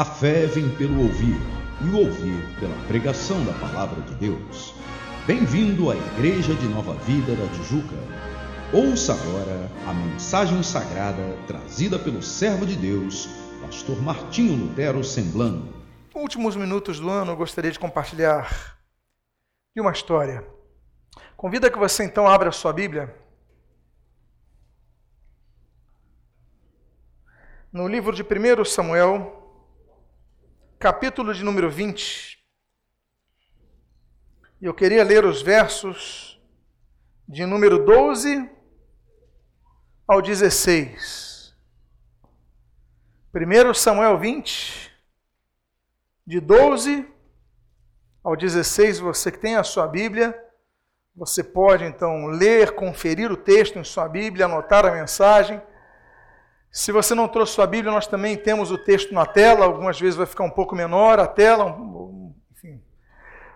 [0.00, 1.36] A fé vem pelo ouvir,
[1.82, 4.74] e o ouvir pela pregação da palavra de Deus.
[5.26, 7.96] Bem-vindo à Igreja de Nova Vida da Tijuca.
[8.72, 13.28] Ouça agora a mensagem sagrada trazida pelo servo de Deus,
[13.60, 15.70] pastor Martinho Lutero Semblano.
[16.14, 18.78] Últimos minutos do ano, eu gostaria de compartilhar
[19.76, 20.46] de uma história.
[21.36, 23.14] Convido que você então abra a sua Bíblia
[27.70, 29.39] no livro de 1 Samuel,
[30.80, 32.42] capítulo de número 20.
[34.62, 36.40] E eu queria ler os versos
[37.28, 38.50] de número 12
[40.08, 41.54] ao 16.
[43.34, 44.90] 1 Samuel 20,
[46.26, 47.06] de 12
[48.24, 49.00] ao 16.
[49.00, 50.34] Você que tem a sua Bíblia,
[51.14, 55.60] você pode então ler, conferir o texto em sua Bíblia, anotar a mensagem
[56.72, 60.14] se você não trouxe sua Bíblia, nós também temos o texto na tela, algumas vezes
[60.14, 61.76] vai ficar um pouco menor a tela,
[62.52, 62.80] enfim.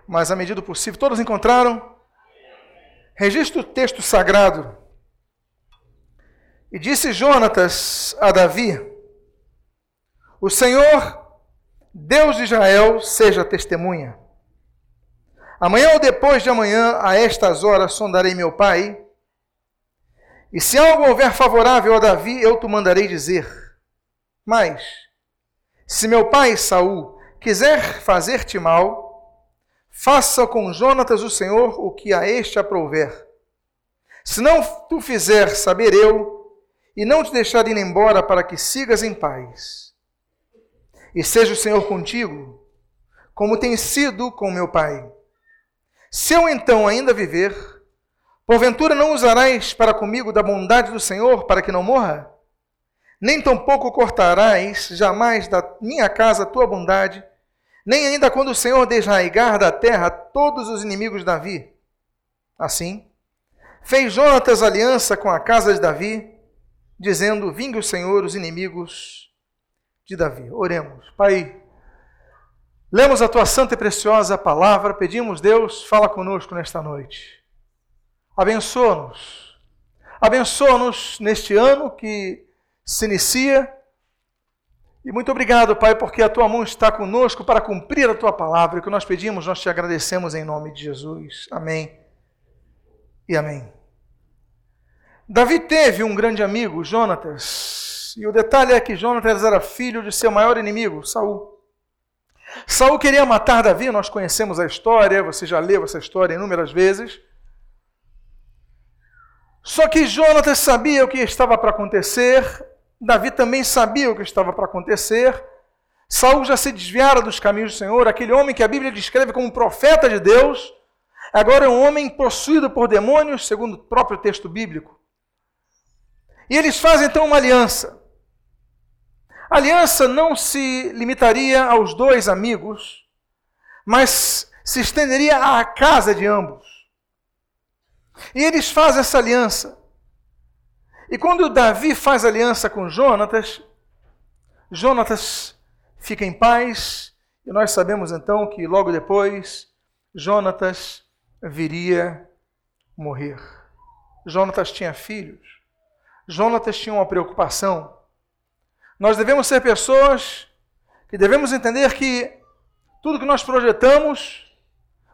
[0.05, 1.95] Mas à medida do possível, todos encontraram?
[3.15, 4.77] Registra o texto sagrado.
[6.69, 8.77] E disse Jonatas a Davi:
[10.41, 11.25] O Senhor,
[11.93, 14.19] Deus de Israel, seja testemunha.
[15.57, 19.04] Amanhã ou depois de amanhã, a estas horas, sondarei meu pai
[20.55, 23.45] e se algo houver favorável a Davi, eu te mandarei dizer.
[24.45, 24.81] Mas,
[25.85, 29.51] se meu pai Saul quiser fazer-te mal,
[29.91, 33.27] faça com Jonatas o Senhor o que a este aprouver.
[34.23, 36.35] Se não tu fizer saber eu,
[36.95, 39.93] e não te deixar ir embora para que sigas em paz.
[41.13, 42.65] E seja o Senhor contigo,
[43.33, 45.05] como tem sido com meu pai.
[46.09, 47.53] Se eu então ainda viver,
[48.45, 52.29] Porventura não usarás para comigo da bondade do Senhor para que não morra?
[53.19, 57.23] Nem tampouco cortarás jamais da minha casa a tua bondade,
[57.83, 61.73] nem ainda quando o Senhor desraigar da terra todos os inimigos de Davi.
[62.57, 63.07] Assim,
[63.81, 66.31] fez Jonatas aliança com a casa de Davi,
[66.99, 69.31] dizendo: Vingue o Senhor os inimigos
[70.05, 70.51] de Davi.
[70.51, 71.09] Oremos.
[71.17, 71.59] Pai,
[72.91, 77.44] lemos a tua santa e preciosa palavra, pedimos, Deus, fala conosco nesta noite.
[78.35, 79.57] Abençoa-nos.
[80.19, 82.45] Abençoa-nos neste ano que
[82.85, 83.71] se inicia.
[85.05, 88.79] E muito obrigado, Pai, porque a tua mão está conosco para cumprir a tua palavra.
[88.79, 91.47] O que nós pedimos, nós te agradecemos em nome de Jesus.
[91.51, 91.97] Amém
[93.27, 93.71] e amém.
[95.27, 98.13] Davi teve um grande amigo, Jonatas.
[98.17, 101.55] E o detalhe é que Jonatas era filho de seu maior inimigo, Saul.
[102.67, 107.19] Saul queria matar Davi, nós conhecemos a história, você já leu essa história inúmeras vezes.
[109.65, 112.63] Só que Jonatas sabia o que estava para acontecer,
[113.01, 115.43] Davi também sabia o que estava para acontecer.
[116.07, 119.51] Saul já se desviara dos caminhos do Senhor, aquele homem que a Bíblia descreve como
[119.51, 120.71] profeta de Deus,
[121.33, 125.01] agora é um homem possuído por demônios, segundo o próprio texto bíblico.
[126.47, 127.99] E eles fazem então uma aliança.
[129.49, 133.03] A aliança não se limitaria aos dois amigos,
[133.83, 136.74] mas se estenderia à casa de ambos.
[138.33, 139.77] E eles fazem essa aliança.
[141.09, 143.61] E quando Davi faz aliança com Jonatas,
[144.71, 145.55] Jonatas
[145.97, 147.13] fica em paz,
[147.45, 149.67] e nós sabemos então que logo depois
[150.13, 151.03] Jonatas
[151.41, 152.27] viria
[152.97, 153.39] morrer.
[154.25, 155.45] Jonatas tinha filhos.
[156.27, 157.95] Jonatas tinha uma preocupação.
[158.99, 160.47] Nós devemos ser pessoas
[161.07, 162.33] que devemos entender que
[163.03, 164.51] tudo que nós projetamos,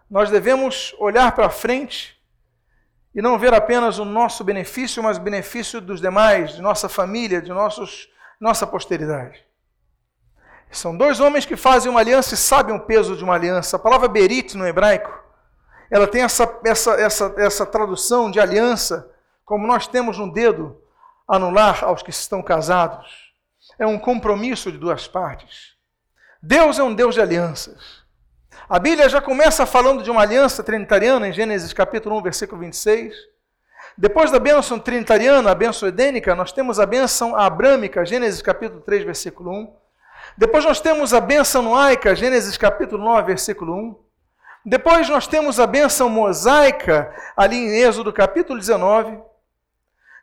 [0.09, 2.20] nós devemos olhar para frente
[3.13, 7.41] e não ver apenas o nosso benefício, mas o benefício dos demais, de nossa família,
[7.41, 9.45] de nossos, nossa posteridade.
[10.72, 13.75] São dois homens que fazem uma aliança e sabem o peso de uma aliança.
[13.75, 15.11] A palavra berit no hebraico,
[15.89, 19.11] ela tem essa, essa, essa, essa tradução de aliança,
[19.43, 20.81] como nós temos no dedo
[21.28, 23.33] anular aos que estão casados.
[23.78, 25.75] É um compromisso de duas partes.
[26.41, 28.00] Deus é um Deus de alianças.
[28.69, 33.13] A Bíblia já começa falando de uma aliança trinitariana em Gênesis capítulo 1, versículo 26.
[33.97, 39.03] Depois da bênção trinitariana, a bênção edênica, nós temos a bênção abrâmica, Gênesis capítulo 3,
[39.03, 39.75] versículo 1.
[40.37, 43.95] Depois nós temos a bênção noaica, Gênesis capítulo 9, versículo 1.
[44.65, 49.19] Depois nós temos a bênção mosaica, ali em Êxodo capítulo 19.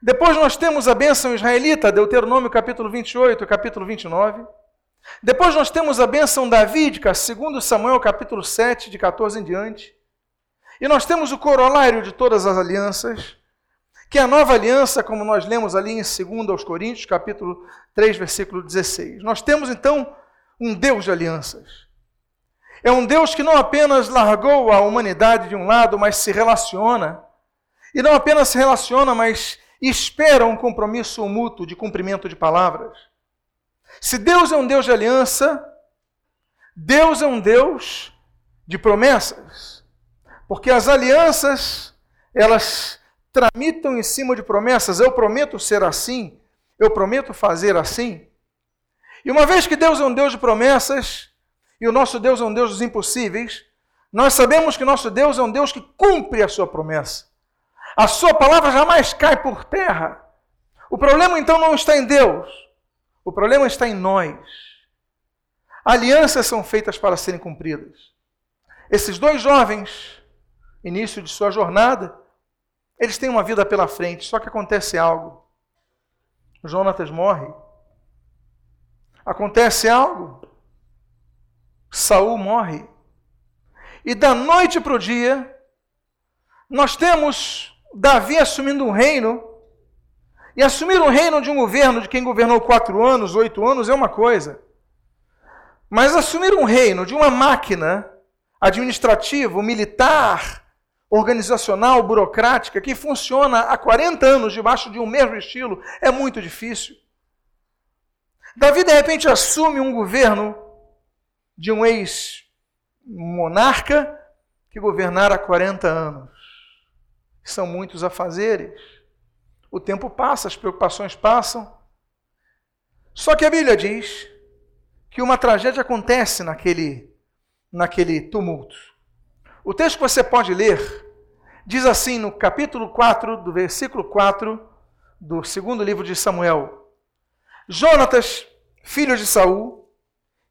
[0.00, 4.42] Depois nós temos a bênção israelita, Deuteronômio capítulo 28, capítulo 29.
[5.22, 9.94] Depois nós temos a bênção davídica, segundo Samuel capítulo 7, de 14 em diante.
[10.81, 13.37] E nós temos o corolário de todas as alianças,
[14.10, 18.16] que é a nova aliança, como nós lemos ali em 2 aos Coríntios, capítulo 3,
[18.16, 19.22] versículo 16.
[19.22, 20.14] Nós temos então
[20.60, 21.88] um Deus de alianças.
[22.82, 27.22] É um Deus que não apenas largou a humanidade de um lado, mas se relaciona.
[27.94, 32.96] E não apenas se relaciona, mas espera um compromisso mútuo de cumprimento de palavras.
[34.00, 35.65] Se Deus é um Deus de aliança,
[36.77, 38.12] Deus é um Deus
[38.67, 39.85] de promessas.
[40.47, 41.95] Porque as alianças,
[42.35, 42.99] elas
[43.33, 45.00] tramitam em cima de promessas.
[45.00, 46.41] Eu prometo ser assim,
[46.79, 48.27] eu prometo fazer assim.
[49.25, 51.29] E uma vez que Deus é um Deus de promessas,
[51.81, 53.65] e o nosso Deus é um Deus dos impossíveis,
[54.12, 57.27] nós sabemos que nosso Deus é um Deus que cumpre a sua promessa.
[57.97, 60.25] A sua palavra jamais cai por terra.
[60.91, 62.49] O problema então não está em Deus,
[63.28, 64.38] o problema está em nós.
[65.84, 68.14] Alianças são feitas para serem cumpridas.
[68.90, 70.22] Esses dois jovens,
[70.82, 72.19] início de sua jornada,
[72.98, 75.46] eles têm uma vida pela frente, só que acontece algo.
[76.64, 77.52] Jonatas morre.
[79.26, 80.40] Acontece algo.
[81.90, 82.88] Saul morre.
[84.06, 85.54] E da noite para o dia,
[86.70, 89.48] nós temos Davi assumindo um reino.
[90.58, 93.94] E assumir um reino de um governo, de quem governou quatro anos, oito anos, é
[93.94, 94.60] uma coisa.
[95.88, 98.10] Mas assumir um reino de uma máquina
[98.60, 100.64] administrativa, militar,
[101.08, 106.96] organizacional, burocrática, que funciona há 40 anos debaixo de um mesmo estilo, é muito difícil.
[108.56, 110.58] Davi, de repente, assume um governo
[111.56, 114.12] de um ex-monarca
[114.72, 116.31] que governara há 40 anos.
[117.44, 118.98] São muitos afazeres.
[119.70, 121.76] O tempo passa, as preocupações passam.
[123.15, 124.29] Só que a Bíblia diz
[125.11, 127.12] que uma tragédia acontece naquele,
[127.73, 128.76] naquele tumulto.
[129.65, 130.79] O texto que você pode ler
[131.67, 134.67] diz assim no capítulo 4, do versículo 4
[135.20, 136.91] do segundo livro de Samuel:
[137.69, 138.47] Jonatas,
[138.82, 139.93] filho de Saul,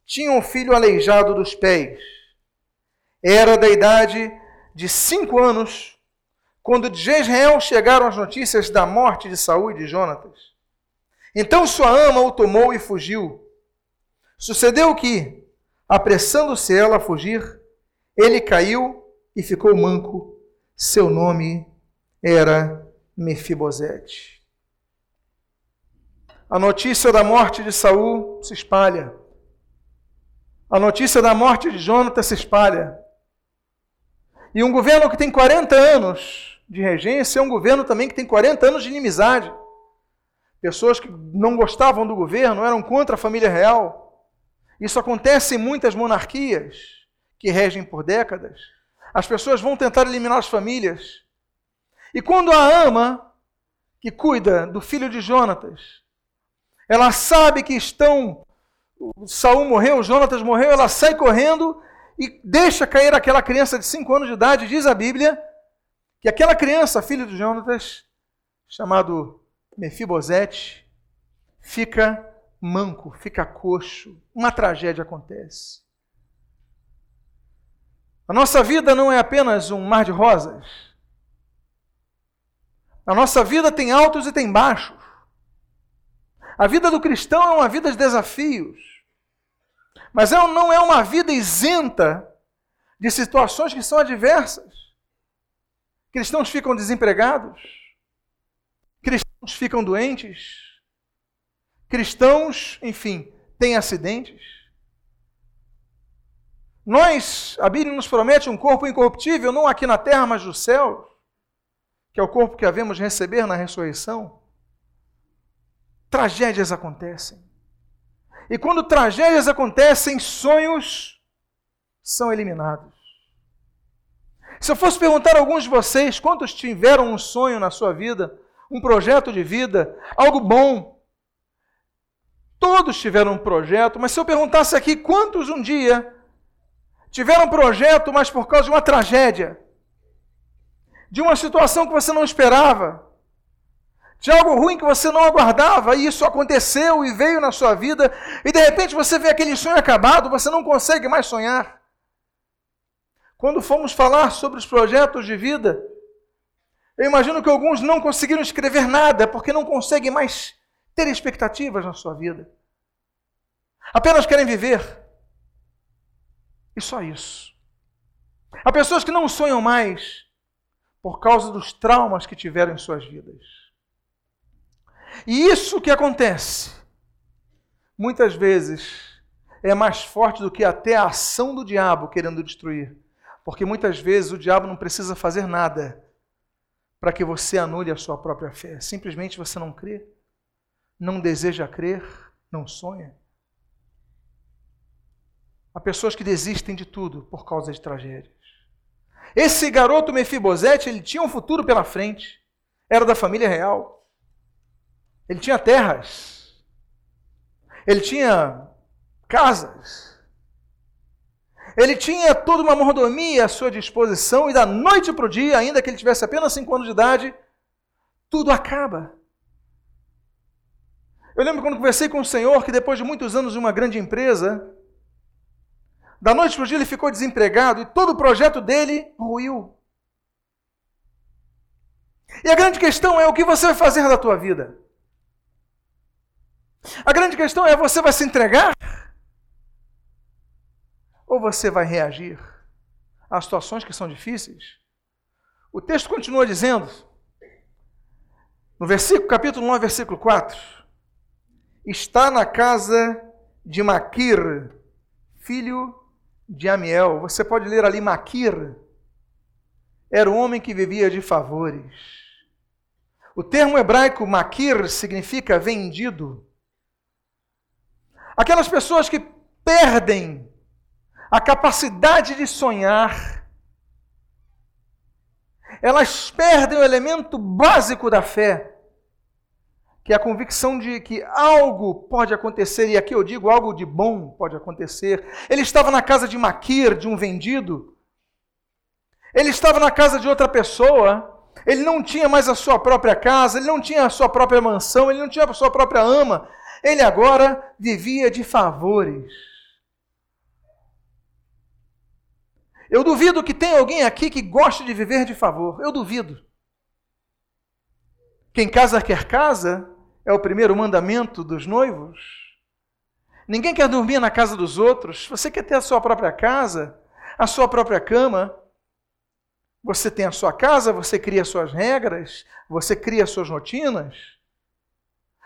[0.05, 1.99] tinha um filho aleijado dos pés.
[3.23, 4.31] Era da idade
[4.75, 5.96] de cinco anos,
[6.67, 10.37] quando de Jezreel chegaram as notícias da morte de Saul e de Jonatas.
[11.33, 13.41] Então sua ama o tomou e fugiu.
[14.37, 15.47] Sucedeu que,
[15.87, 17.41] apressando-se ela a fugir,
[18.17, 19.01] ele caiu
[19.33, 20.41] e ficou manco.
[20.75, 21.65] Seu nome
[22.21, 22.85] era
[23.15, 24.45] Mefibosete.
[26.49, 29.15] A notícia da morte de Saul se espalha.
[30.69, 32.99] A notícia da morte de Jonathan se espalha.
[34.53, 38.25] E um governo que tem 40 anos de regência é um governo também que tem
[38.25, 39.51] 40 anos de inimizade.
[40.61, 44.27] Pessoas que não gostavam do governo eram contra a família real.
[44.79, 46.75] Isso acontece em muitas monarquias
[47.39, 48.59] que regem por décadas.
[49.13, 51.23] As pessoas vão tentar eliminar as famílias.
[52.13, 53.33] E quando a ama,
[54.01, 56.01] que cuida do filho de Jonatas,
[56.89, 58.45] ela sabe que estão
[59.25, 61.81] Saul morreu, Jonatas morreu, ela sai correndo
[62.17, 64.67] e deixa cair aquela criança de 5 anos de idade.
[64.67, 65.39] Diz a Bíblia
[66.27, 68.03] que aquela criança, filho de Jonatas,
[68.67, 69.41] chamado
[69.77, 70.85] Mefibosete,
[71.61, 72.21] fica
[72.59, 74.21] manco, fica coxo.
[74.35, 75.81] Uma tragédia acontece.
[78.27, 80.65] A nossa vida não é apenas um mar de rosas.
[83.05, 84.99] A nossa vida tem altos e tem baixos.
[86.57, 88.77] A vida do cristão é uma vida de desafios.
[90.11, 92.29] Mas ela não é uma vida isenta
[92.99, 94.86] de situações que são adversas.
[96.11, 97.61] Cristãos ficam desempregados.
[99.01, 100.55] Cristãos ficam doentes.
[101.89, 104.41] Cristãos, enfim, têm acidentes.
[106.85, 111.19] Nós, a Bíblia nos promete um corpo incorruptível, não aqui na terra, mas no céu,
[112.13, 114.37] que é o corpo que havemos receber na ressurreição
[116.09, 117.43] tragédias acontecem.
[118.49, 121.21] E quando tragédias acontecem, sonhos
[122.01, 122.96] são eliminados.
[124.59, 128.37] Se eu fosse perguntar a alguns de vocês quantos tiveram um sonho na sua vida,
[128.69, 130.99] um projeto de vida, algo bom,
[132.59, 136.13] todos tiveram um projeto, mas se eu perguntasse aqui quantos um dia
[137.11, 139.59] tiveram um projeto, mas por causa de uma tragédia,
[141.09, 143.05] de uma situação que você não esperava,
[144.19, 148.11] de algo ruim que você não aguardava, e isso aconteceu e veio na sua vida,
[148.43, 151.76] e de repente você vê aquele sonho acabado, você não consegue mais sonhar.
[153.37, 155.79] Quando fomos falar sobre os projetos de vida,
[156.97, 160.55] eu imagino que alguns não conseguiram escrever nada porque não conseguem mais
[160.95, 162.49] ter expectativas na sua vida.
[163.93, 164.81] Apenas querem viver.
[166.75, 167.55] E só isso.
[168.65, 170.25] Há pessoas que não sonham mais
[171.01, 173.45] por causa dos traumas que tiveram em suas vidas.
[175.25, 176.71] E isso que acontece,
[177.97, 179.21] muitas vezes,
[179.63, 182.95] é mais forte do que até a ação do diabo querendo destruir.
[183.47, 186.05] Porque muitas vezes o diabo não precisa fazer nada
[186.99, 188.81] para que você anule a sua própria fé.
[188.81, 190.05] Simplesmente você não crê,
[190.99, 192.03] não deseja crer,
[192.51, 193.15] não sonha.
[195.73, 198.35] Há pessoas que desistem de tudo por causa de tragédias.
[199.33, 202.43] Esse garoto Mefibosete, ele tinha um futuro pela frente.
[202.89, 204.11] Era da família real.
[205.29, 206.53] Ele tinha terras.
[207.87, 208.69] Ele tinha
[209.25, 210.16] casas.
[211.77, 215.79] Ele tinha toda uma mordomia à sua disposição e da noite para o dia, ainda
[215.79, 217.35] que ele tivesse apenas cinco anos de idade,
[218.31, 219.13] tudo acaba.
[221.35, 223.99] Eu lembro quando conversei com o Senhor que depois de muitos anos em uma grande
[223.99, 224.73] empresa,
[226.19, 229.77] da noite para o dia ele ficou desempregado e todo o projeto dele ruiu.
[232.43, 234.79] E a grande questão é o que você vai fazer da tua vida?
[237.05, 238.73] A grande questão é você vai se entregar?
[241.27, 242.39] Ou você vai reagir
[243.29, 244.77] às situações que são difíceis?
[245.73, 246.89] O texto continua dizendo,
[248.79, 250.57] no versículo, capítulo 9, versículo 4,
[251.85, 253.21] está na casa
[253.65, 254.71] de Maquir,
[255.41, 255.93] filho
[256.47, 257.19] de Amiel.
[257.19, 258.75] Você pode ler ali Maquir.
[260.09, 261.93] Era um homem que vivia de favores.
[263.35, 266.47] O termo hebraico Maquir significa vendido.
[268.37, 269.19] Aquelas pessoas que
[269.65, 270.49] perdem
[271.29, 273.45] a capacidade de sonhar,
[275.81, 278.75] elas perdem o elemento básico da fé,
[280.03, 283.85] que é a convicção de que algo pode acontecer, e aqui eu digo algo de
[283.85, 285.23] bom pode acontecer.
[285.49, 287.93] Ele estava na casa de Maquir, de um vendido,
[289.33, 293.57] ele estava na casa de outra pessoa, ele não tinha mais a sua própria casa,
[293.57, 296.47] ele não tinha a sua própria mansão, ele não tinha a sua própria ama,
[296.81, 299.31] ele agora vivia de favores.
[302.89, 305.81] Eu duvido que tenha alguém aqui que goste de viver de favor.
[305.81, 306.43] Eu duvido.
[308.53, 309.89] Quem casa quer casa,
[310.27, 312.19] é o primeiro mandamento dos noivos.
[313.47, 315.25] Ninguém quer dormir na casa dos outros.
[315.29, 316.99] Você quer ter a sua própria casa,
[317.37, 318.53] a sua própria cama.
[319.81, 324.17] Você tem a sua casa, você cria suas regras, você cria suas rotinas.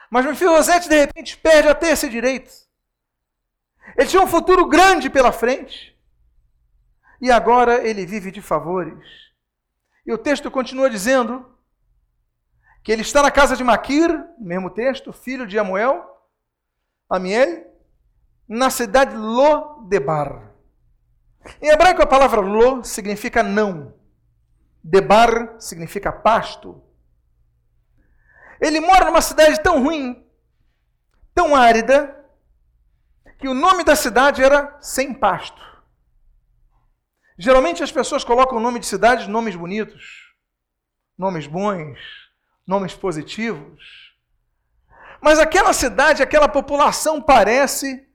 [0.10, 2.52] Mas Mefibosete, de repente, perde até esse direito.
[3.96, 5.91] Ele tinha um futuro grande pela frente.
[7.22, 9.06] E agora ele vive de favores.
[10.06, 11.46] E o texto continua dizendo
[12.84, 14.10] que ele está na casa de Maquir,
[14.40, 16.04] mesmo texto, filho de Amuel,
[17.08, 17.72] Amiel,
[18.48, 20.52] na cidade Lo-Debar.
[21.62, 23.94] Em hebraico a palavra Lo significa não.
[24.84, 26.84] Debar significa pasto.
[28.60, 30.26] Ele mora numa cidade tão ruim,
[31.34, 32.18] tão árida,
[33.38, 35.71] que o nome da cidade era Sem Pasto.
[37.42, 40.32] Geralmente as pessoas colocam o nome de cidades nomes bonitos,
[41.18, 41.98] nomes bons,
[42.68, 44.14] nomes positivos.
[45.20, 48.08] Mas aquela cidade, aquela população parece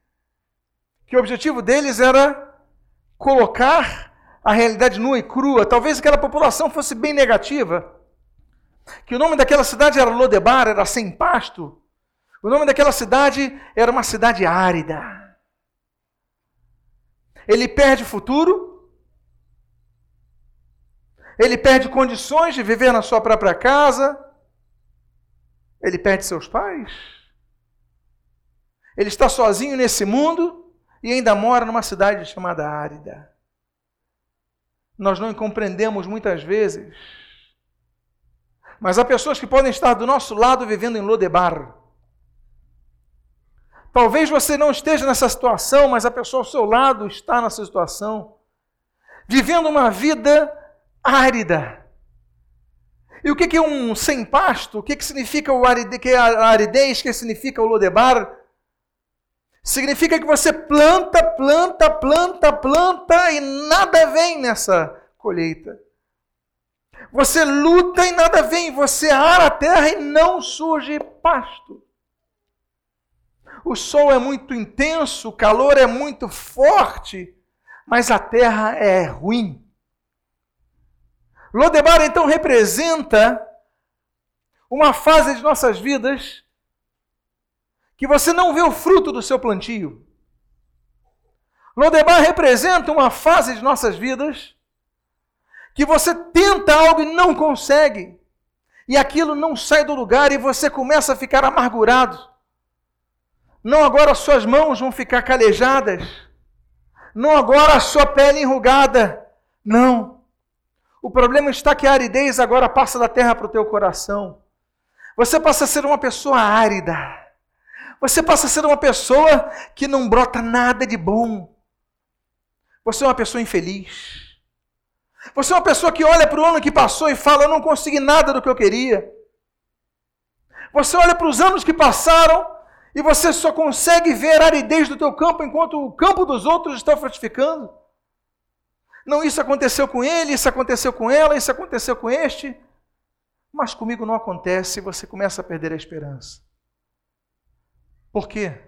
[1.09, 2.56] que o objetivo deles era
[3.18, 4.12] colocar
[4.45, 5.66] a realidade nua e crua.
[5.66, 8.00] Talvez aquela população fosse bem negativa.
[9.06, 11.83] Que o nome daquela cidade era Lodebar, era sem pasto.
[12.40, 15.37] O nome daquela cidade era uma cidade árida.
[17.49, 18.75] Ele perde futuro,
[21.38, 24.19] ele perde condições de viver na sua própria casa,
[25.83, 26.90] ele perde seus pais?
[28.97, 33.31] Ele está sozinho nesse mundo e ainda mora numa cidade chamada Árida.
[34.99, 36.95] Nós não compreendemos muitas vezes.
[38.81, 41.75] Mas há pessoas que podem estar do nosso lado vivendo em Lodebar.
[43.93, 48.37] Talvez você não esteja nessa situação, mas a pessoa ao seu lado está nessa situação,
[49.26, 50.52] vivendo uma vida
[51.06, 51.86] árida
[53.26, 54.78] e o que é um sem pasto?
[54.78, 57.00] O que significa o aride, que é a aridez?
[57.00, 58.32] O que significa o lodebar?
[59.64, 64.86] Significa que você planta, planta, planta, planta e nada vem nessa
[65.18, 65.76] colheita.
[67.10, 68.70] Você luta e nada vem.
[68.70, 71.82] Você ara a terra e não surge pasto.
[73.64, 77.36] O sol é muito intenso, o calor é muito forte,
[77.84, 79.65] mas a terra é ruim.
[81.56, 83.42] Lodebar então representa
[84.70, 86.44] uma fase de nossas vidas
[87.96, 90.06] que você não vê o fruto do seu plantio.
[91.75, 94.54] Lodebar representa uma fase de nossas vidas
[95.75, 98.20] que você tenta algo e não consegue,
[98.86, 102.18] e aquilo não sai do lugar e você começa a ficar amargurado.
[103.64, 106.06] Não agora as suas mãos vão ficar calejadas.
[107.14, 109.26] Não agora a sua pele enrugada.
[109.64, 110.15] Não.
[111.06, 114.42] O problema está que a aridez agora passa da terra para o teu coração.
[115.16, 116.96] Você passa a ser uma pessoa árida.
[118.00, 121.54] Você passa a ser uma pessoa que não brota nada de bom.
[122.84, 124.36] Você é uma pessoa infeliz.
[125.32, 127.60] Você é uma pessoa que olha para o ano que passou e fala: Eu não
[127.60, 129.08] consegui nada do que eu queria.
[130.72, 132.50] Você olha para os anos que passaram
[132.96, 136.75] e você só consegue ver a aridez do teu campo enquanto o campo dos outros
[136.75, 137.70] está frutificando.
[139.06, 142.56] Não, isso aconteceu com ele, isso aconteceu com ela, isso aconteceu com este.
[143.52, 146.42] Mas comigo não acontece e você começa a perder a esperança.
[148.12, 148.60] Por quê?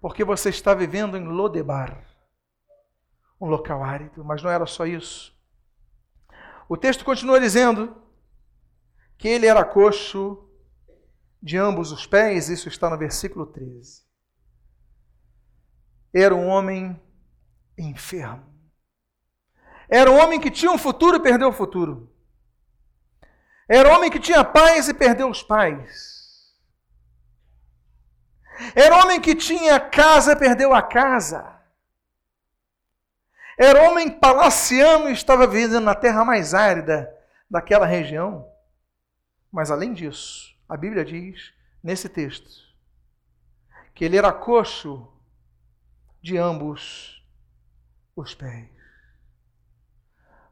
[0.00, 2.02] Porque você está vivendo em Lodebar,
[3.38, 5.36] um local árido, mas não era só isso.
[6.66, 8.02] O texto continua dizendo
[9.18, 10.48] que ele era coxo
[11.42, 14.02] de ambos os pés, isso está no versículo 13.
[16.12, 17.00] Era um homem
[17.76, 18.57] enfermo.
[19.88, 22.12] Era um homem que tinha um futuro e perdeu o futuro.
[23.68, 26.54] Era um homem que tinha pais e perdeu os pais.
[28.74, 31.58] Era um homem que tinha casa e perdeu a casa.
[33.56, 37.12] Era um homem palaciano e estava vivendo na terra mais árida
[37.50, 38.48] daquela região.
[39.50, 41.52] Mas além disso, a Bíblia diz,
[41.82, 42.68] nesse texto,
[43.94, 45.12] que ele era coxo
[46.22, 47.24] de ambos
[48.14, 48.77] os pés.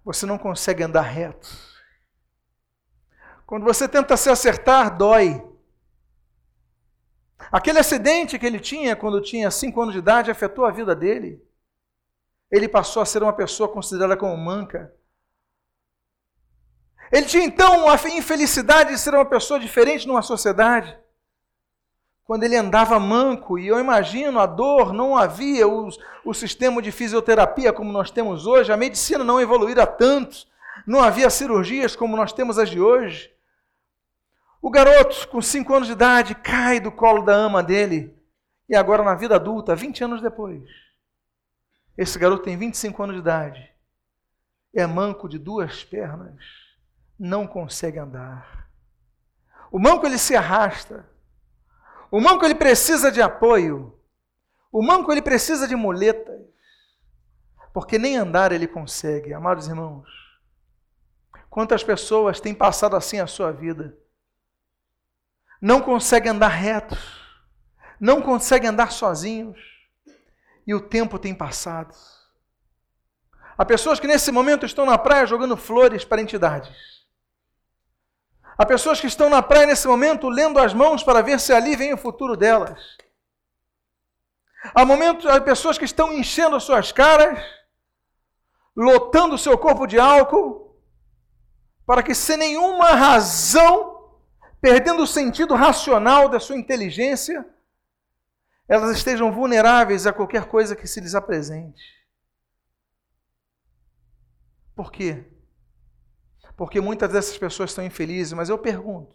[0.07, 1.49] Você não consegue andar reto.
[3.45, 5.45] Quando você tenta se acertar, dói.
[7.51, 11.45] Aquele acidente que ele tinha quando tinha cinco anos de idade afetou a vida dele.
[12.53, 14.95] Ele passou a ser uma pessoa considerada como manca.
[17.11, 20.97] Ele tinha então a infelicidade de ser uma pessoa diferente numa sociedade.
[22.27, 25.89] Quando ele andava manco, e eu imagino a dor, não havia o,
[26.25, 30.47] o sistema de fisioterapia como nós temos hoje, a medicina não evoluíra tanto,
[30.87, 33.31] não havia cirurgias como nós temos as de hoje.
[34.61, 38.15] O garoto, com 5 anos de idade, cai do colo da ama dele,
[38.69, 40.69] e agora na vida adulta, 20 anos depois,
[41.97, 43.71] esse garoto tem 25 anos de idade,
[44.75, 46.67] é manco de duas pernas
[47.19, 48.69] não consegue andar.
[49.71, 51.09] O manco ele se arrasta.
[52.11, 53.99] O manco ele precisa de apoio.
[54.73, 56.41] O manco ele precisa de muletas.
[57.73, 60.09] Porque nem andar ele consegue, amados irmãos.
[61.51, 63.97] Quantas pessoas têm passado assim a sua vida?
[65.61, 66.99] Não conseguem andar retos,
[67.99, 69.59] não conseguem andar sozinhos,
[70.67, 71.95] e o tempo tem passado.
[73.57, 76.96] Há pessoas que nesse momento estão na praia jogando flores para entidades.
[78.59, 81.77] Há pessoas que estão na praia nesse momento lendo as mãos para ver se ali
[81.77, 82.97] vem o futuro delas.
[84.75, 87.39] Há, momentos, há pessoas que estão enchendo as suas caras,
[88.75, 90.75] lotando o seu corpo de álcool,
[91.85, 94.19] para que sem nenhuma razão,
[94.61, 97.47] perdendo o sentido racional da sua inteligência,
[98.69, 101.83] elas estejam vulneráveis a qualquer coisa que se lhes apresente.
[104.75, 105.36] Por quê?
[106.57, 109.15] Porque muitas dessas pessoas estão infelizes, mas eu pergunto: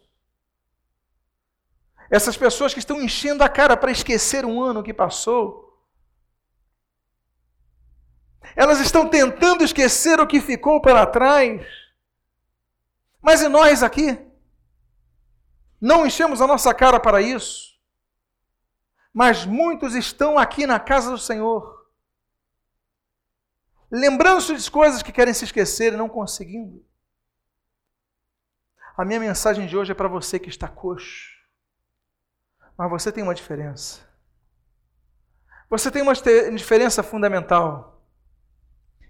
[2.08, 5.82] essas pessoas que estão enchendo a cara para esquecer um ano que passou,
[8.54, 11.66] elas estão tentando esquecer o que ficou para trás,
[13.20, 14.18] mas e nós aqui?
[15.80, 17.72] Não enchemos a nossa cara para isso,
[19.12, 21.88] mas muitos estão aqui na casa do Senhor,
[23.90, 26.91] lembrando-se de coisas que querem se esquecer e não conseguindo.
[28.96, 31.30] A minha mensagem de hoje é para você que está coxo.
[32.76, 34.00] Mas você tem uma diferença.
[35.70, 36.12] Você tem uma
[36.54, 38.06] diferença fundamental.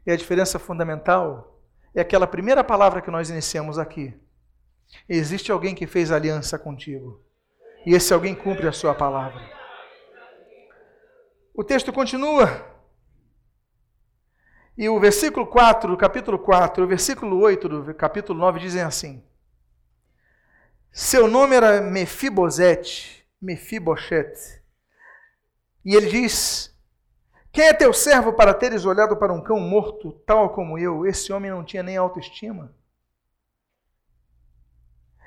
[0.06, 1.60] E a diferença fundamental
[1.94, 4.14] é aquela primeira palavra que nós iniciamos aqui.
[5.08, 7.20] Existe alguém que fez aliança contigo.
[7.84, 9.42] E esse alguém cumpre a sua palavra.
[11.52, 12.70] O texto continua.
[14.78, 19.22] E o versículo 4 do capítulo 4, o versículo 8 do capítulo 9 dizem assim:
[20.92, 24.62] seu nome era Mefibosete, Mefiboshete.
[25.82, 26.76] E ele diz:
[27.50, 31.06] Quem é teu servo para teres olhado para um cão morto, tal como eu?
[31.06, 32.76] Esse homem não tinha nem autoestima.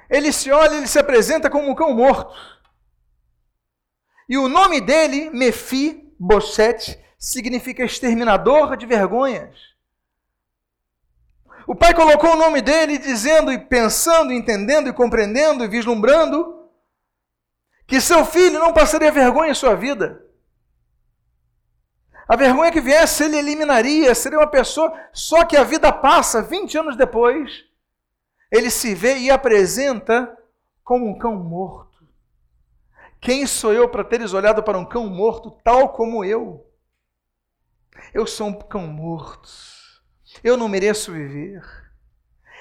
[0.08, 2.36] Ele se olha, ele se apresenta como um cão morto.
[4.30, 9.75] E o nome dele, Mefiboshete, significa exterminador de vergonhas.
[11.68, 16.70] O pai colocou o nome dele dizendo e pensando, entendendo e compreendendo e vislumbrando
[17.88, 20.24] que seu filho não passaria vergonha em sua vida.
[22.28, 26.78] A vergonha que viesse, ele eliminaria, seria uma pessoa, só que a vida passa, 20
[26.78, 27.64] anos depois,
[28.52, 30.36] ele se vê e apresenta
[30.84, 32.08] como um cão morto.
[33.22, 36.66] Quem sou eu para teres olhado para um cão morto tal como eu?
[38.14, 39.85] Eu sou um cão morto.
[40.44, 41.64] Eu não mereço viver.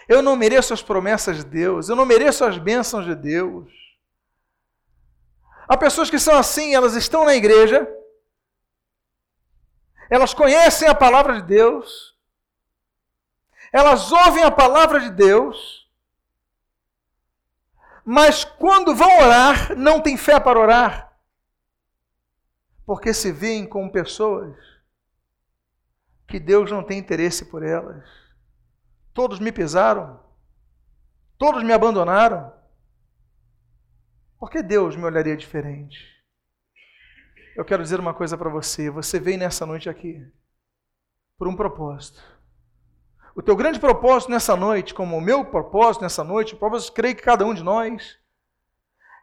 [0.08, 1.88] Eu não mereço as promessas de Deus.
[1.88, 3.84] Eu não mereço as bênçãos de Deus.
[5.66, 7.88] Há pessoas que são assim, elas estão na igreja,
[10.10, 12.14] elas conhecem a palavra de Deus,
[13.72, 15.88] elas ouvem a palavra de Deus,
[18.04, 21.18] mas quando vão orar, não têm fé para orar,
[22.84, 24.73] porque se veem como pessoas
[26.35, 28.05] que Deus não tem interesse por elas.
[29.12, 30.18] Todos me pisaram,
[31.38, 32.53] todos me abandonaram.
[34.37, 35.97] Por que Deus me olharia diferente?
[37.57, 38.90] Eu quero dizer uma coisa para você.
[38.90, 40.27] Você veio nessa noite aqui
[41.38, 42.20] por um propósito.
[43.37, 47.14] O teu grande propósito nessa noite, como o meu propósito nessa noite, o propósito, creio
[47.14, 48.18] que cada um de nós,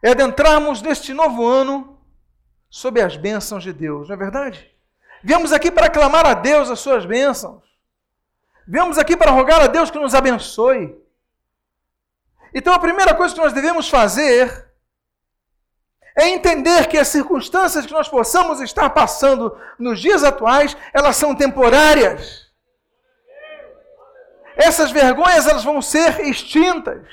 [0.02, 2.02] é adentrarmos neste novo ano
[2.70, 4.71] sob as bênçãos de Deus, não é verdade?
[5.22, 7.62] Viemos aqui para clamar a Deus as suas bênçãos.
[8.66, 10.96] Viemos aqui para rogar a Deus que nos abençoe.
[12.54, 14.70] Então a primeira coisa que nós devemos fazer
[16.16, 21.34] é entender que as circunstâncias que nós possamos estar passando nos dias atuais, elas são
[21.34, 22.50] temporárias.
[24.54, 27.06] Essas vergonhas elas vão ser extintas.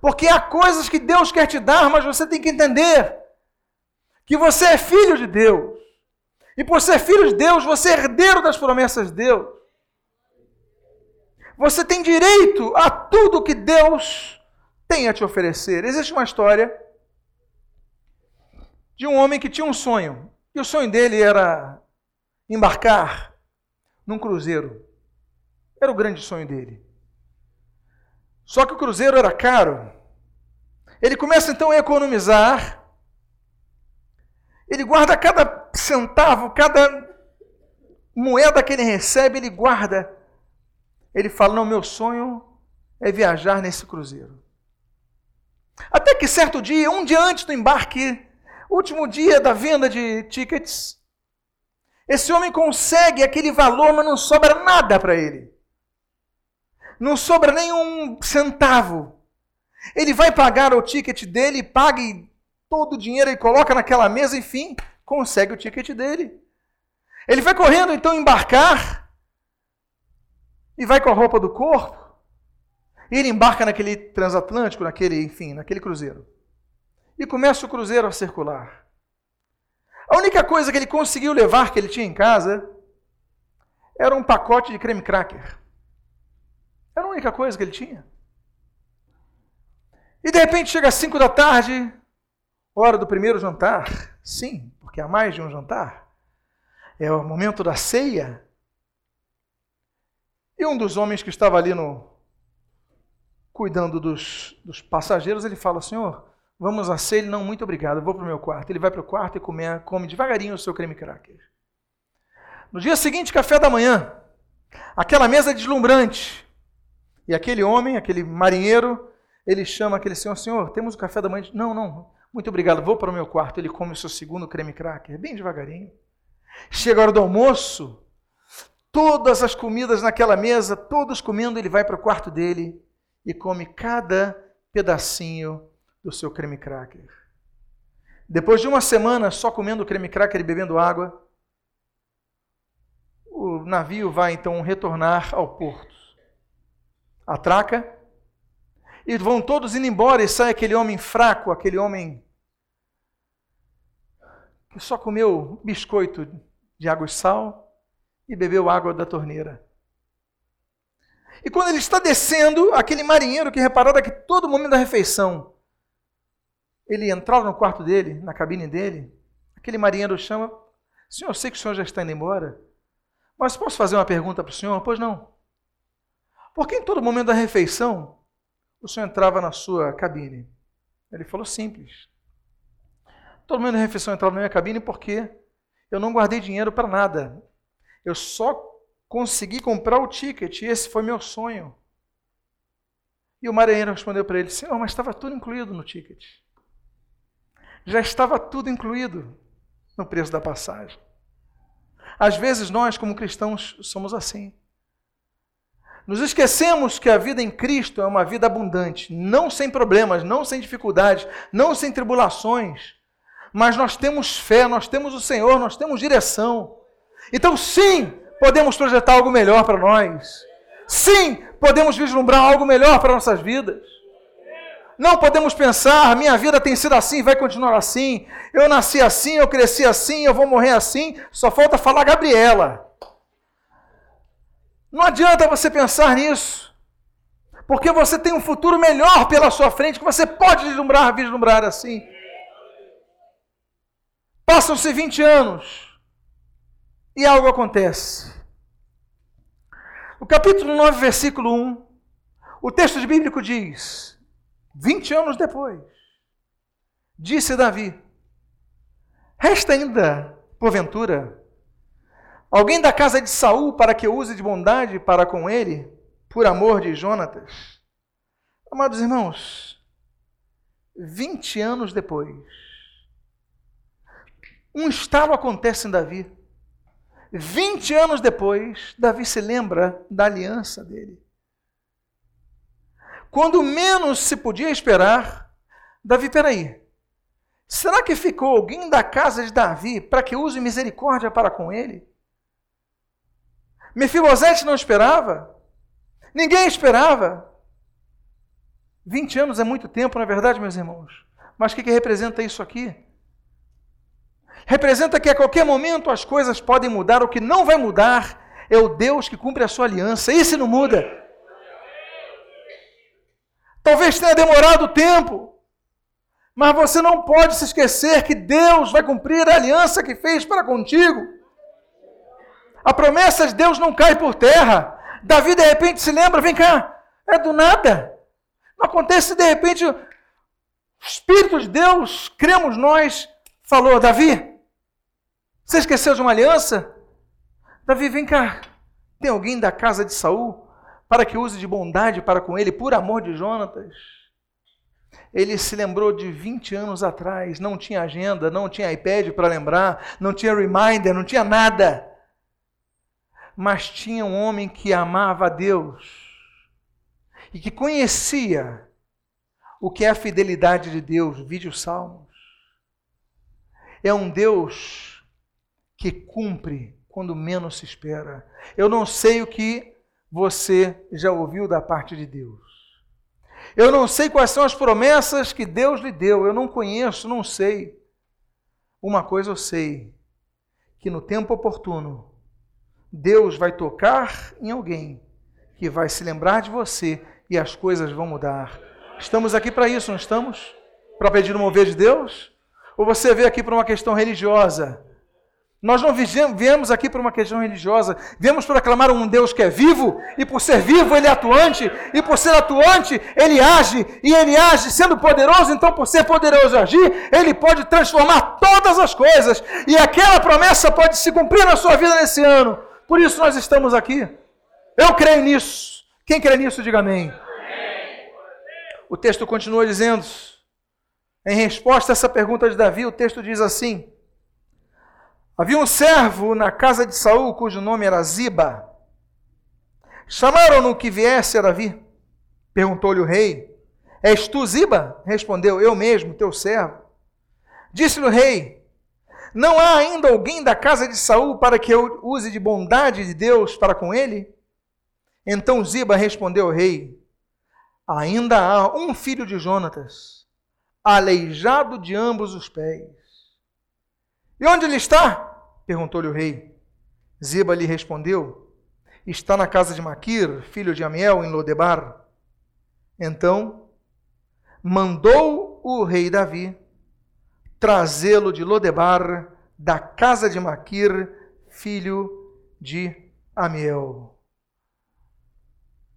[0.00, 3.16] Porque há coisas que Deus quer te dar, mas você tem que entender
[4.26, 5.83] que você é filho de Deus.
[6.56, 9.46] E por ser filho de Deus, você é herdeiro das promessas de Deus.
[11.56, 14.40] Você tem direito a tudo que Deus
[14.88, 15.84] tem a te oferecer.
[15.84, 16.72] Existe uma história
[18.96, 20.32] de um homem que tinha um sonho.
[20.54, 21.82] E o sonho dele era
[22.48, 23.34] embarcar
[24.06, 24.84] num cruzeiro.
[25.80, 26.84] Era o grande sonho dele.
[28.44, 29.92] Só que o cruzeiro era caro.
[31.00, 32.83] Ele começa então a economizar.
[34.74, 37.08] Ele guarda cada centavo, cada
[38.14, 40.12] moeda que ele recebe, ele guarda.
[41.14, 42.42] Ele fala: Não, meu sonho
[43.00, 44.42] é viajar nesse cruzeiro.
[45.92, 48.20] Até que certo dia, um dia antes do embarque,
[48.68, 51.00] último dia da venda de tickets,
[52.08, 55.52] esse homem consegue aquele valor, mas não sobra nada para ele.
[56.98, 59.20] Não sobra nenhum centavo.
[59.94, 62.00] Ele vai pagar o ticket dele, paga
[62.74, 66.40] todo o dinheiro e coloca naquela mesa, enfim, consegue o ticket dele.
[67.28, 69.08] Ele vai correndo então embarcar
[70.76, 71.96] e vai com a roupa do corpo.
[73.10, 76.26] E ele embarca naquele transatlântico, naquele, enfim, naquele cruzeiro
[77.18, 78.84] e começa o cruzeiro a circular.
[80.08, 82.68] A única coisa que ele conseguiu levar, que ele tinha em casa,
[83.98, 85.58] era um pacote de creme cracker.
[86.94, 88.04] Era a única coisa que ele tinha.
[90.22, 91.92] E de repente chega às 5 da tarde,
[92.74, 94.18] hora do primeiro jantar.
[94.22, 96.08] Sim, porque há mais de um jantar.
[96.98, 98.44] É o momento da ceia.
[100.58, 102.12] E um dos homens que estava ali no
[103.52, 107.20] cuidando dos, dos passageiros, ele fala: Senhor, Vamos a ceia?
[107.20, 108.70] Ele, não, muito obrigado, vou para o meu quarto.
[108.70, 111.38] Ele vai para o quarto e come, come devagarinho o seu creme cracker.
[112.72, 114.12] No dia seguinte, café da manhã,
[114.96, 116.44] aquela mesa deslumbrante.
[117.26, 119.10] E aquele homem, aquele marinheiro,
[119.46, 121.48] ele chama aquele senhor, senhor, temos o café da manhã?
[121.52, 123.60] Não, não, muito obrigado, vou para o meu quarto.
[123.60, 125.92] Ele come o seu segundo creme cracker, bem devagarinho.
[126.68, 128.04] Chega a hora do almoço,
[128.90, 132.84] todas as comidas naquela mesa, todos comendo, ele vai para o quarto dele
[133.24, 134.36] e come cada
[134.72, 135.70] pedacinho
[136.02, 137.08] do seu creme cracker.
[138.28, 141.24] Depois de uma semana só comendo creme cracker e bebendo água,
[143.26, 145.94] o navio vai então retornar ao porto.
[147.24, 147.96] Atraca
[149.06, 152.24] e vão todos indo embora e sai aquele homem fraco, aquele homem
[154.70, 156.26] que só comeu biscoito
[156.78, 157.72] de água e sal
[158.28, 159.64] e bebeu água da torneira.
[161.44, 165.54] E quando ele está descendo, aquele marinheiro que reparava que todo momento da refeição
[166.86, 169.12] ele entrava no quarto dele, na cabine dele,
[169.56, 170.50] aquele marinheiro chama,
[171.08, 172.60] senhor, eu sei que o senhor já está indo embora,
[173.38, 174.80] mas posso fazer uma pergunta para o senhor?
[174.80, 175.34] Pois não.
[176.54, 178.18] Por que em todo momento da refeição
[178.84, 180.46] o senhor entrava na sua cabine?
[181.10, 182.06] Ele falou simples.
[183.46, 185.30] Todo momento da refeição entrava na minha cabine porque
[185.90, 187.42] eu não guardei dinheiro para nada.
[188.04, 188.62] Eu só
[189.08, 191.74] consegui comprar o ticket e esse foi meu sonho.
[193.40, 196.22] E o marinheiro respondeu para ele: Senhor, mas estava tudo incluído no ticket.
[197.86, 199.38] Já estava tudo incluído
[199.96, 200.98] no preço da passagem.
[202.18, 204.54] Às vezes nós, como cristãos, somos assim.
[206.06, 210.44] Nos esquecemos que a vida em Cristo é uma vida abundante, não sem problemas, não
[210.44, 212.94] sem dificuldades, não sem tribulações,
[213.52, 216.76] mas nós temos fé, nós temos o Senhor, nós temos direção.
[217.32, 220.42] Então, sim, podemos projetar algo melhor para nós.
[220.86, 223.80] Sim, podemos vislumbrar algo melhor para nossas vidas.
[224.98, 228.26] Não podemos pensar, minha vida tem sido assim, vai continuar assim.
[228.52, 231.16] Eu nasci assim, eu cresci assim, eu vou morrer assim.
[231.32, 232.86] Só falta falar Gabriela.
[234.94, 236.72] Não adianta você pensar nisso.
[237.66, 242.00] Porque você tem um futuro melhor pela sua frente que você pode vislumbrar, vislumbrar assim.
[244.46, 245.98] Passam-se 20 anos
[247.16, 248.32] e algo acontece.
[250.20, 251.86] O capítulo 9, versículo 1,
[252.62, 254.16] o texto bíblico diz:
[254.76, 255.80] 20 anos depois,
[257.18, 258.00] disse Davi:
[259.36, 261.43] Resta ainda, porventura,
[262.54, 265.90] alguém da casa de Saul para que eu use de bondade para com ele,
[266.28, 267.80] por amor de Jonatas?
[268.70, 269.84] Amados irmãos,
[270.96, 272.36] 20 anos depois,
[274.72, 276.30] um estalo acontece em Davi.
[277.32, 281.20] 20 anos depois, Davi se lembra da aliança dele.
[283.32, 285.52] Quando menos se podia esperar,
[286.04, 286.80] Davi, peraí,
[287.66, 292.13] será que ficou alguém da casa de Davi para que use misericórdia para com ele?
[293.94, 295.54] Mefibosete não esperava,
[296.34, 297.50] ninguém esperava.
[299.06, 301.24] 20 anos é muito tempo, na é verdade, meus irmãos.
[301.58, 303.04] Mas o que, que representa isso aqui?
[304.66, 308.78] representa que a qualquer momento as coisas podem mudar, o que não vai mudar é
[308.78, 310.32] o Deus que cumpre a sua aliança.
[310.32, 311.04] Esse não muda.
[313.82, 315.54] Talvez tenha demorado tempo,
[316.54, 320.64] mas você não pode se esquecer que Deus vai cumprir a aliança que fez para
[320.64, 321.20] contigo.
[322.84, 324.98] A promessa de Deus não cai por terra.
[325.22, 328.12] Davi de repente se lembra, vem cá, é do nada.
[328.78, 329.96] Não acontece de repente, o
[331.00, 333.28] Espírito de Deus, cremos nós,
[333.62, 334.54] falou, Davi,
[335.64, 336.94] você esqueceu de uma aliança?
[337.86, 338.60] Davi, vem cá.
[339.18, 340.68] Tem alguém da casa de Saul
[341.08, 343.94] para que use de bondade para com ele, por amor de Jonatas?
[345.32, 350.16] Ele se lembrou de 20 anos atrás, não tinha agenda, não tinha iPad para lembrar,
[350.20, 352.13] não tinha reminder, não tinha nada.
[353.56, 356.24] Mas tinha um homem que amava a Deus
[357.52, 358.88] e que conhecia
[359.80, 362.34] o que é a fidelidade de Deus, vídeo Salmos.
[364.02, 365.24] É um Deus
[365.96, 368.46] que cumpre quando menos se espera.
[368.76, 369.96] Eu não sei o que
[370.30, 372.60] você já ouviu da parte de Deus.
[373.76, 376.44] Eu não sei quais são as promessas que Deus lhe deu.
[376.44, 377.98] Eu não conheço, não sei.
[379.00, 380.12] Uma coisa eu sei:
[380.98, 382.33] que no tempo oportuno,
[383.16, 385.22] Deus vai tocar em alguém
[385.76, 388.76] que vai se lembrar de você e as coisas vão mudar.
[389.20, 390.74] Estamos aqui para isso, não estamos?
[391.16, 392.52] Para pedir o mover de Deus?
[392.98, 395.00] Ou você veio aqui para uma questão religiosa?
[395.80, 399.68] Nós não viemos aqui por uma questão religiosa, viemos para aclamar um Deus que é
[399.68, 404.34] vivo, e por ser vivo ele é atuante, e por ser atuante ele age, e
[404.34, 409.62] ele age sendo poderoso, então por ser poderoso agir, ele pode transformar todas as coisas,
[409.86, 412.78] e aquela promessa pode se cumprir na sua vida nesse ano.
[413.06, 414.28] Por isso nós estamos aqui.
[414.96, 416.04] Eu creio nisso.
[416.26, 417.32] Quem crê nisso, diga amém.
[419.08, 420.24] O texto continua dizendo,
[421.46, 424.10] em resposta a essa pergunta de Davi, o texto diz assim:
[425.56, 428.88] Havia um servo na casa de Saul cujo nome era Ziba.
[430.26, 432.02] Chamaram-no que viesse a Davi.
[432.72, 433.70] Perguntou-lhe o rei:
[434.22, 435.22] És tu Ziba?
[435.26, 437.04] Respondeu: Eu mesmo, teu servo.
[437.92, 438.83] Disse-lhe o rei:
[439.54, 443.32] Não há ainda alguém da casa de Saul para que eu use de bondade de
[443.32, 444.52] Deus para com ele?
[445.46, 447.22] Então Ziba respondeu ao rei:
[448.06, 450.44] Ainda há um filho de Jonatas,
[451.04, 453.08] aleijado de ambos os pés.
[454.58, 455.36] E onde ele está?
[455.86, 456.74] perguntou-lhe o rei.
[457.42, 458.74] Ziba lhe respondeu:
[459.24, 462.24] Está na casa de Maquir, filho de Amiel, em Lodebar.
[463.20, 463.88] Então
[464.82, 466.76] mandou o rei Davi
[467.84, 471.30] trazê-lo de Lodebar, da casa de Maquir,
[471.68, 472.30] filho
[472.80, 473.14] de
[473.54, 474.40] Amiel.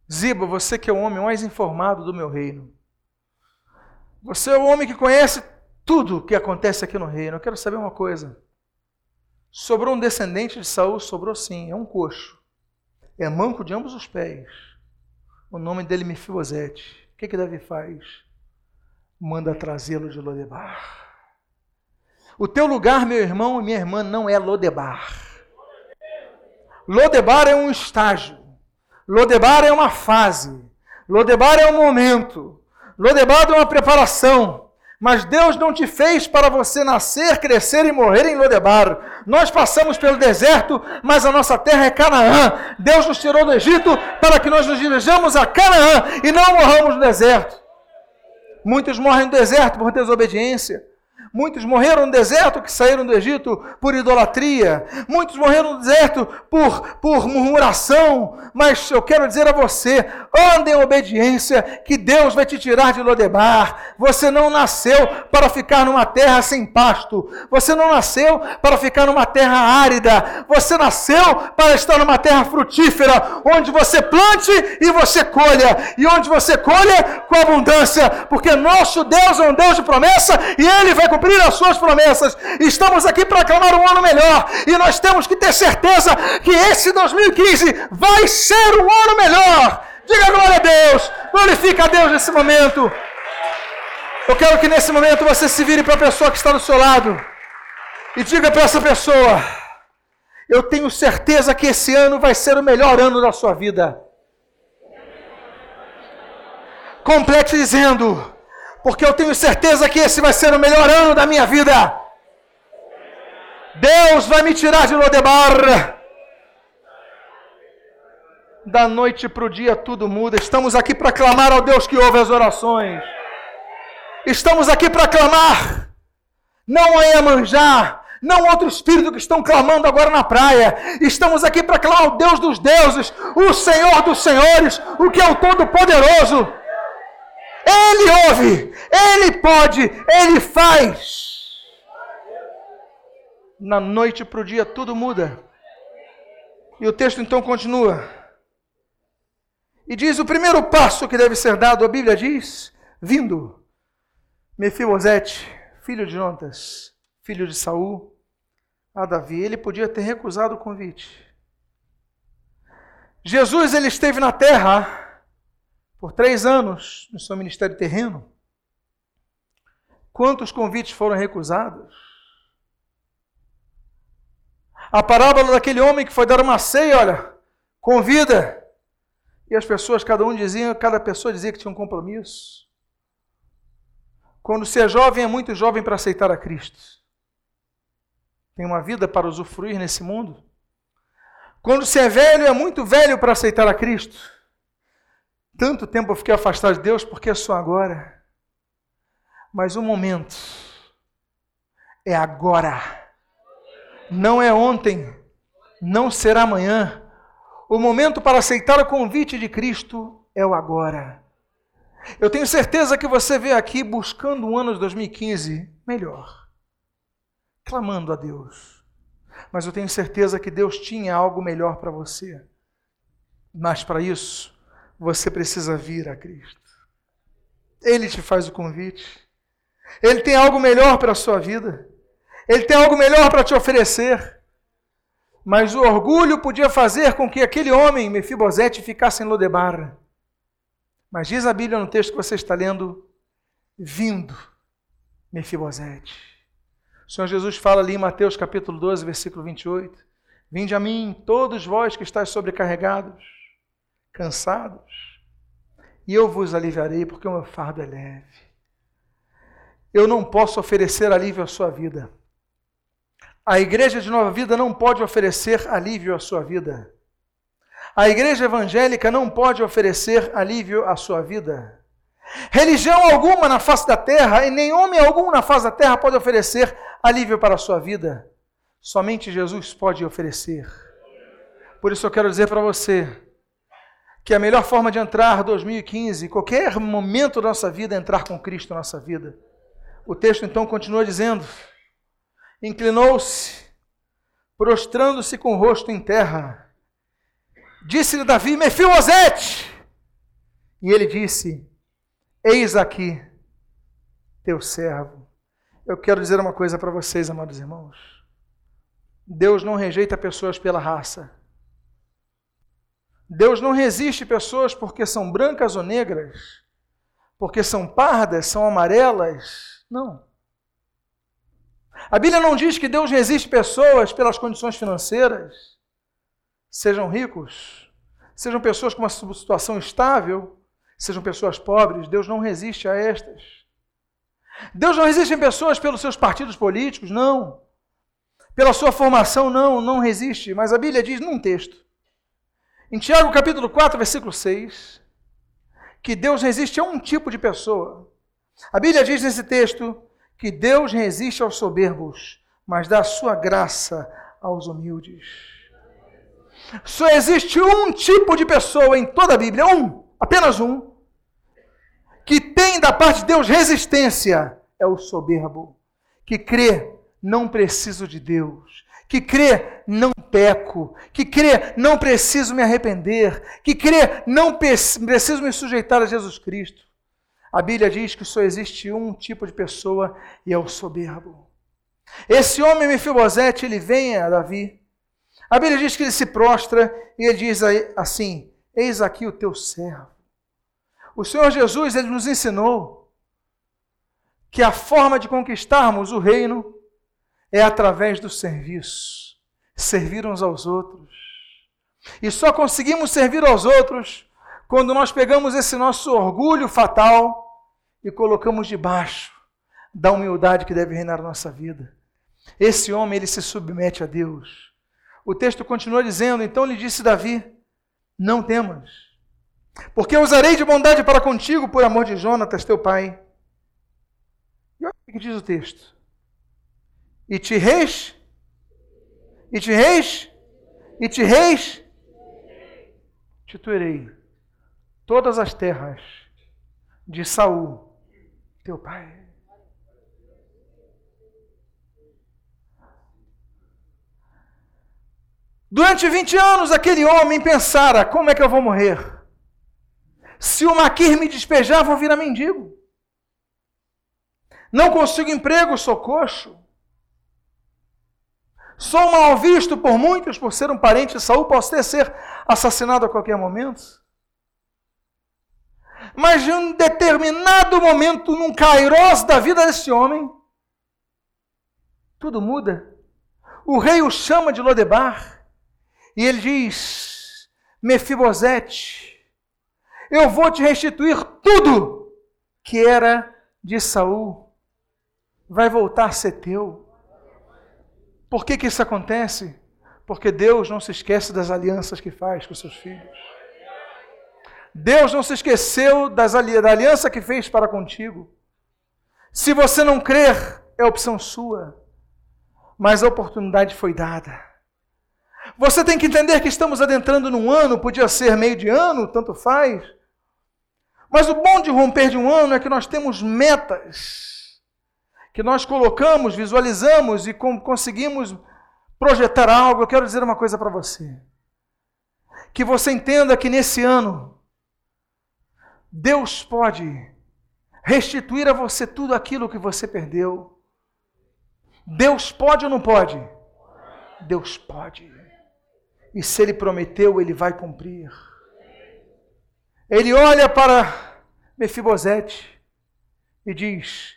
[0.09, 2.73] Ziba, você que é o homem mais informado do meu reino.
[4.23, 5.43] Você é o homem que conhece
[5.83, 7.35] tudo o que acontece aqui no reino.
[7.35, 8.41] Eu quero saber uma coisa.
[9.51, 11.01] Sobrou um descendente de Saul?
[11.01, 12.41] Sobrou sim, é um coxo.
[13.19, 14.47] É manco de ambos os pés.
[15.51, 17.09] O nome dele é Mefibosete.
[17.13, 18.23] O que, que Davi faz?
[19.19, 21.06] Manda trazê-lo de Lodebar.
[22.39, 25.11] O teu lugar, meu irmão e minha irmã, não é Lodebar.
[26.87, 28.37] Lodebar é um estágio.
[29.07, 30.63] Lodebar é uma fase.
[31.09, 32.61] Lodebar é um momento.
[32.97, 34.69] Lodebar é uma preparação.
[34.99, 39.23] Mas Deus não te fez para você nascer, crescer e morrer em Lodebar.
[39.25, 42.53] Nós passamos pelo deserto, mas a nossa terra é Canaã.
[42.77, 46.95] Deus nos tirou do Egito para que nós nos dirijamos a Canaã e não morramos
[46.95, 47.59] no deserto.
[48.63, 50.83] Muitos morrem no deserto por desobediência.
[51.37, 54.87] Muitos morreram no deserto que saíram do Egito por idolatria.
[55.07, 58.39] Muitos morreram no deserto por, por murmuração.
[58.55, 60.03] Mas eu quero dizer a você:
[60.35, 63.93] ande em obediência, que Deus vai te tirar de Lodebar.
[63.99, 67.29] Você não nasceu para ficar numa terra sem pasto.
[67.51, 70.43] Você não nasceu para ficar numa terra árida.
[70.49, 75.93] Você nasceu para estar numa terra frutífera, onde você plante e você colha.
[75.99, 78.09] E onde você colha com abundância.
[78.27, 82.37] Porque nosso Deus é um Deus de promessa e Ele vai cumprir as suas promessas.
[82.59, 86.91] Estamos aqui para clamar um ano melhor e nós temos que ter certeza que esse
[86.91, 89.83] 2015 vai ser um ano melhor.
[90.05, 92.91] Diga glória a Deus, glorifica a Deus nesse momento.
[94.27, 96.77] Eu quero que nesse momento você se vire para a pessoa que está do seu
[96.77, 97.19] lado
[98.15, 99.43] e diga para essa pessoa:
[100.49, 104.01] Eu tenho certeza que esse ano vai ser o melhor ano da sua vida.
[107.03, 108.36] Complete dizendo:
[108.87, 111.93] porque eu tenho certeza que esse vai ser o melhor ano da minha vida.
[113.75, 115.97] Deus vai me tirar de Lodebar.
[118.65, 120.37] Da noite para o dia tudo muda.
[120.37, 123.03] Estamos aqui para clamar ao Deus que ouve as orações.
[124.25, 125.89] Estamos aqui para clamar.
[126.65, 130.77] Não é manjar, não outro espírito que estão clamando agora na praia.
[131.01, 135.29] Estamos aqui para clamar ao Deus dos deuses, o Senhor dos senhores, o que é
[135.29, 136.53] o Todo-Poderoso.
[137.67, 141.27] Ele ouve, Ele pode, Ele faz.
[143.59, 145.43] Na noite para o dia tudo muda.
[146.79, 148.07] E o texto então continua.
[149.87, 153.65] E diz o primeiro passo que deve ser dado, a Bíblia diz, vindo,
[154.57, 155.47] Mefibosete,
[155.81, 158.15] filho de Jonas, filho de Saul,
[158.93, 161.25] a Davi, ele podia ter recusado o convite.
[163.23, 165.06] Jesus ele esteve na terra
[165.99, 168.31] por três anos no seu ministério terreno,
[170.13, 171.95] quantos convites foram recusados?
[174.91, 177.33] A parábola daquele homem que foi dar uma ceia, olha,
[177.81, 178.63] convida.
[179.49, 182.67] E as pessoas, cada um dizia, cada pessoa dizia que tinha um compromisso.
[184.41, 186.79] Quando se é jovem, é muito jovem para aceitar a Cristo.
[188.55, 190.43] Tem uma vida para usufruir nesse mundo.
[191.61, 194.36] Quando se é velho, é muito velho para aceitar a Cristo.
[195.57, 198.23] Tanto tempo eu fiquei afastado de Deus porque é só agora.
[199.51, 200.35] Mas o momento
[202.05, 202.79] é agora.
[204.09, 205.13] Não é ontem,
[205.81, 207.03] não será amanhã.
[207.67, 211.23] O momento para aceitar o convite de Cristo é o agora.
[212.19, 216.47] Eu tenho certeza que você veio aqui buscando um ano de 2015 melhor,
[217.65, 218.85] clamando a Deus.
[219.51, 222.47] Mas eu tenho certeza que Deus tinha algo melhor para você.
[223.53, 224.56] Mas para isso,
[224.99, 226.59] você precisa vir a Cristo.
[227.81, 229.05] Ele te faz o convite.
[230.01, 231.87] Ele tem algo melhor para a sua vida.
[232.47, 234.41] Ele tem algo melhor para te oferecer.
[235.45, 239.95] Mas o orgulho podia fazer com que aquele homem, Mefibosete, ficasse em Lodebar.
[241.11, 243.07] Mas diz a Bíblia no texto que você está lendo,
[243.77, 244.35] vindo
[245.31, 246.13] Mefibosete.
[247.07, 250.05] O Senhor Jesus fala ali em Mateus capítulo 12, versículo 28.
[250.51, 253.36] Vinde a mim, todos vós que estáis sobrecarregados
[254.17, 255.21] cansados,
[256.07, 258.47] e eu vos aliviarei, porque o meu fardo é leve.
[259.93, 262.09] Eu não posso oferecer alívio à sua vida.
[263.45, 266.91] A igreja de Nova Vida não pode oferecer alívio à sua vida.
[267.95, 271.79] A igreja evangélica não pode oferecer alívio à sua vida.
[272.51, 276.17] Religião alguma na face da terra e nem homem algum na face da terra pode
[276.17, 278.29] oferecer alívio para a sua vida.
[278.81, 280.67] Somente Jesus pode oferecer.
[281.79, 283.26] Por isso eu quero dizer para você,
[284.27, 288.37] que a melhor forma de entrar 2015, qualquer momento da nossa vida, é entrar com
[288.37, 289.39] Cristo na nossa vida.
[290.05, 291.45] O texto então continua dizendo:
[292.61, 293.65] Inclinou-se,
[294.57, 296.75] prostrando-se com o rosto em terra.
[297.85, 299.73] Disse-lhe Davi: Mefibosete!
[300.81, 301.65] E ele disse:
[302.43, 303.25] Eis aqui
[304.43, 305.25] teu servo.
[305.87, 307.95] Eu quero dizer uma coisa para vocês, amados irmãos.
[309.25, 311.36] Deus não rejeita pessoas pela raça.
[313.29, 316.63] Deus não resiste pessoas porque são brancas ou negras,
[317.37, 319.85] porque são pardas, são amarelas.
[319.89, 320.23] Não.
[322.09, 325.77] A Bíblia não diz que Deus resiste pessoas pelas condições financeiras,
[326.69, 327.91] sejam ricos,
[328.35, 330.61] sejam pessoas com uma situação estável,
[330.97, 332.07] sejam pessoas pobres.
[332.07, 333.41] Deus não resiste a estas.
[334.73, 337.61] Deus não resiste em pessoas pelos seus partidos políticos, não.
[338.55, 340.53] Pela sua formação, não, não resiste.
[340.53, 341.86] Mas a Bíblia diz num texto,
[342.91, 345.01] em Tiago capítulo 4, versículo 6,
[346.01, 348.09] que Deus resiste a um tipo de pessoa.
[348.71, 350.01] A Bíblia diz nesse texto
[350.37, 354.09] que Deus resiste aos soberbos, mas dá sua graça
[354.41, 355.25] aos humildes.
[356.85, 360.91] Só existe um tipo de pessoa em toda a Bíblia, um, apenas um,
[362.25, 365.77] que tem da parte de Deus resistência, é o soberbo,
[366.25, 372.61] que crê, não preciso de Deus, que crê, não peco, que crê, não preciso me
[372.61, 376.83] arrepender, que crê, não preciso me sujeitar a Jesus Cristo.
[377.51, 381.47] A Bíblia diz que só existe um tipo de pessoa e é o soberbo.
[382.27, 384.81] Esse homem Mefibosete, ele vem a Davi.
[385.49, 387.61] A Bíblia diz que ele se prostra e ele diz
[387.95, 390.07] assim: Eis aqui o teu servo.
[391.15, 393.11] O Senhor Jesus, ele nos ensinou
[394.51, 396.75] que a forma de conquistarmos o reino
[397.51, 399.26] é através do serviço,
[399.77, 401.07] servir uns aos outros.
[402.21, 404.27] E só conseguimos servir aos outros
[404.67, 407.45] quando nós pegamos esse nosso orgulho fatal
[408.03, 409.31] e colocamos debaixo
[409.93, 411.95] da humildade que deve reinar na nossa vida.
[412.59, 414.73] Esse homem, ele se submete a Deus.
[415.25, 417.43] O texto continua dizendo: Então lhe disse Davi:
[418.17, 418.89] Não temas,
[419.93, 423.19] porque eu usarei de bondade para contigo por amor de Jonatas, teu pai.
[424.79, 425.95] E olha o que diz o texto:
[427.27, 428.15] E te reis,
[429.51, 430.29] e te reis,
[430.99, 431.83] e te reis,
[433.45, 434.09] tituirei
[435.05, 436.01] todas as terras
[437.07, 437.93] de Saul,
[438.63, 439.27] teu pai.
[445.69, 448.97] Durante 20 anos, aquele homem pensara: como é que eu vou morrer?
[450.39, 452.77] Se o maquir me despejar, vou virar mendigo.
[454.71, 456.57] Não consigo emprego, sou coxo.
[458.77, 462.13] Sou mal visto por muitos por ser um parente de Saul, posso ter ser
[462.47, 463.81] assassinado a qualquer momento.
[466.15, 470.31] Mas em um determinado momento, num cairós da vida desse homem,
[472.19, 472.95] tudo muda.
[473.65, 475.43] O rei o chama de Lodebar
[476.15, 477.49] e ele diz:
[477.81, 479.19] Mefibosete,
[480.09, 482.13] eu vou te restituir tudo
[482.63, 484.55] que era de Saul.
[485.49, 486.86] Vai voltar a ser teu.
[488.29, 489.59] Por que, que isso acontece?
[490.05, 493.17] Porque Deus não se esquece das alianças que faz com seus filhos.
[494.73, 498.31] Deus não se esqueceu das da aliança que fez para contigo.
[499.33, 501.83] Se você não crer, é opção sua.
[502.77, 504.39] Mas a oportunidade foi dada.
[505.57, 509.33] Você tem que entender que estamos adentrando num ano, podia ser meio de ano, tanto
[509.33, 509.83] faz.
[511.09, 514.36] Mas o bom de romper de um ano é que nós temos metas,
[515.37, 518.35] que nós colocamos, visualizamos e conseguimos
[518.97, 519.83] projetar algo.
[519.83, 521.21] Eu quero dizer uma coisa para você.
[522.51, 524.41] Que você entenda que nesse ano,
[525.91, 526.83] Deus pode
[527.85, 530.59] restituir a você tudo aquilo que você perdeu.
[531.85, 533.23] Deus pode ou não pode?
[534.21, 535.07] Deus pode.
[536.15, 538.09] E se Ele prometeu, Ele vai cumprir.
[539.87, 541.21] Ele olha para
[541.55, 542.59] Mefibosete
[543.45, 544.16] e diz: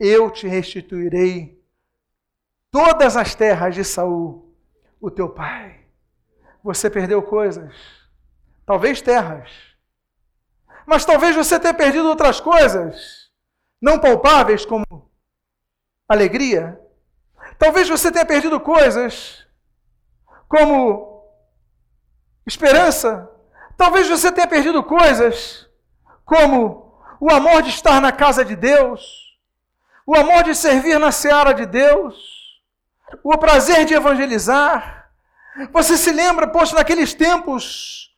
[0.00, 1.62] Eu te restituirei
[2.72, 4.52] todas as terras de Saul,
[5.00, 5.84] o teu pai.
[6.64, 7.74] Você perdeu coisas,
[8.66, 9.70] talvez terras
[10.90, 13.30] mas talvez você tenha perdido outras coisas
[13.80, 14.84] não palpáveis, como
[16.08, 16.80] alegria.
[17.56, 19.46] Talvez você tenha perdido coisas
[20.48, 21.24] como
[22.44, 23.30] esperança.
[23.76, 25.68] Talvez você tenha perdido coisas
[26.24, 29.29] como o amor de estar na casa de Deus,
[30.06, 32.16] o amor de servir na seara de Deus,
[33.22, 35.10] o prazer de evangelizar.
[35.72, 38.10] Você se lembra, poxa, naqueles tempos,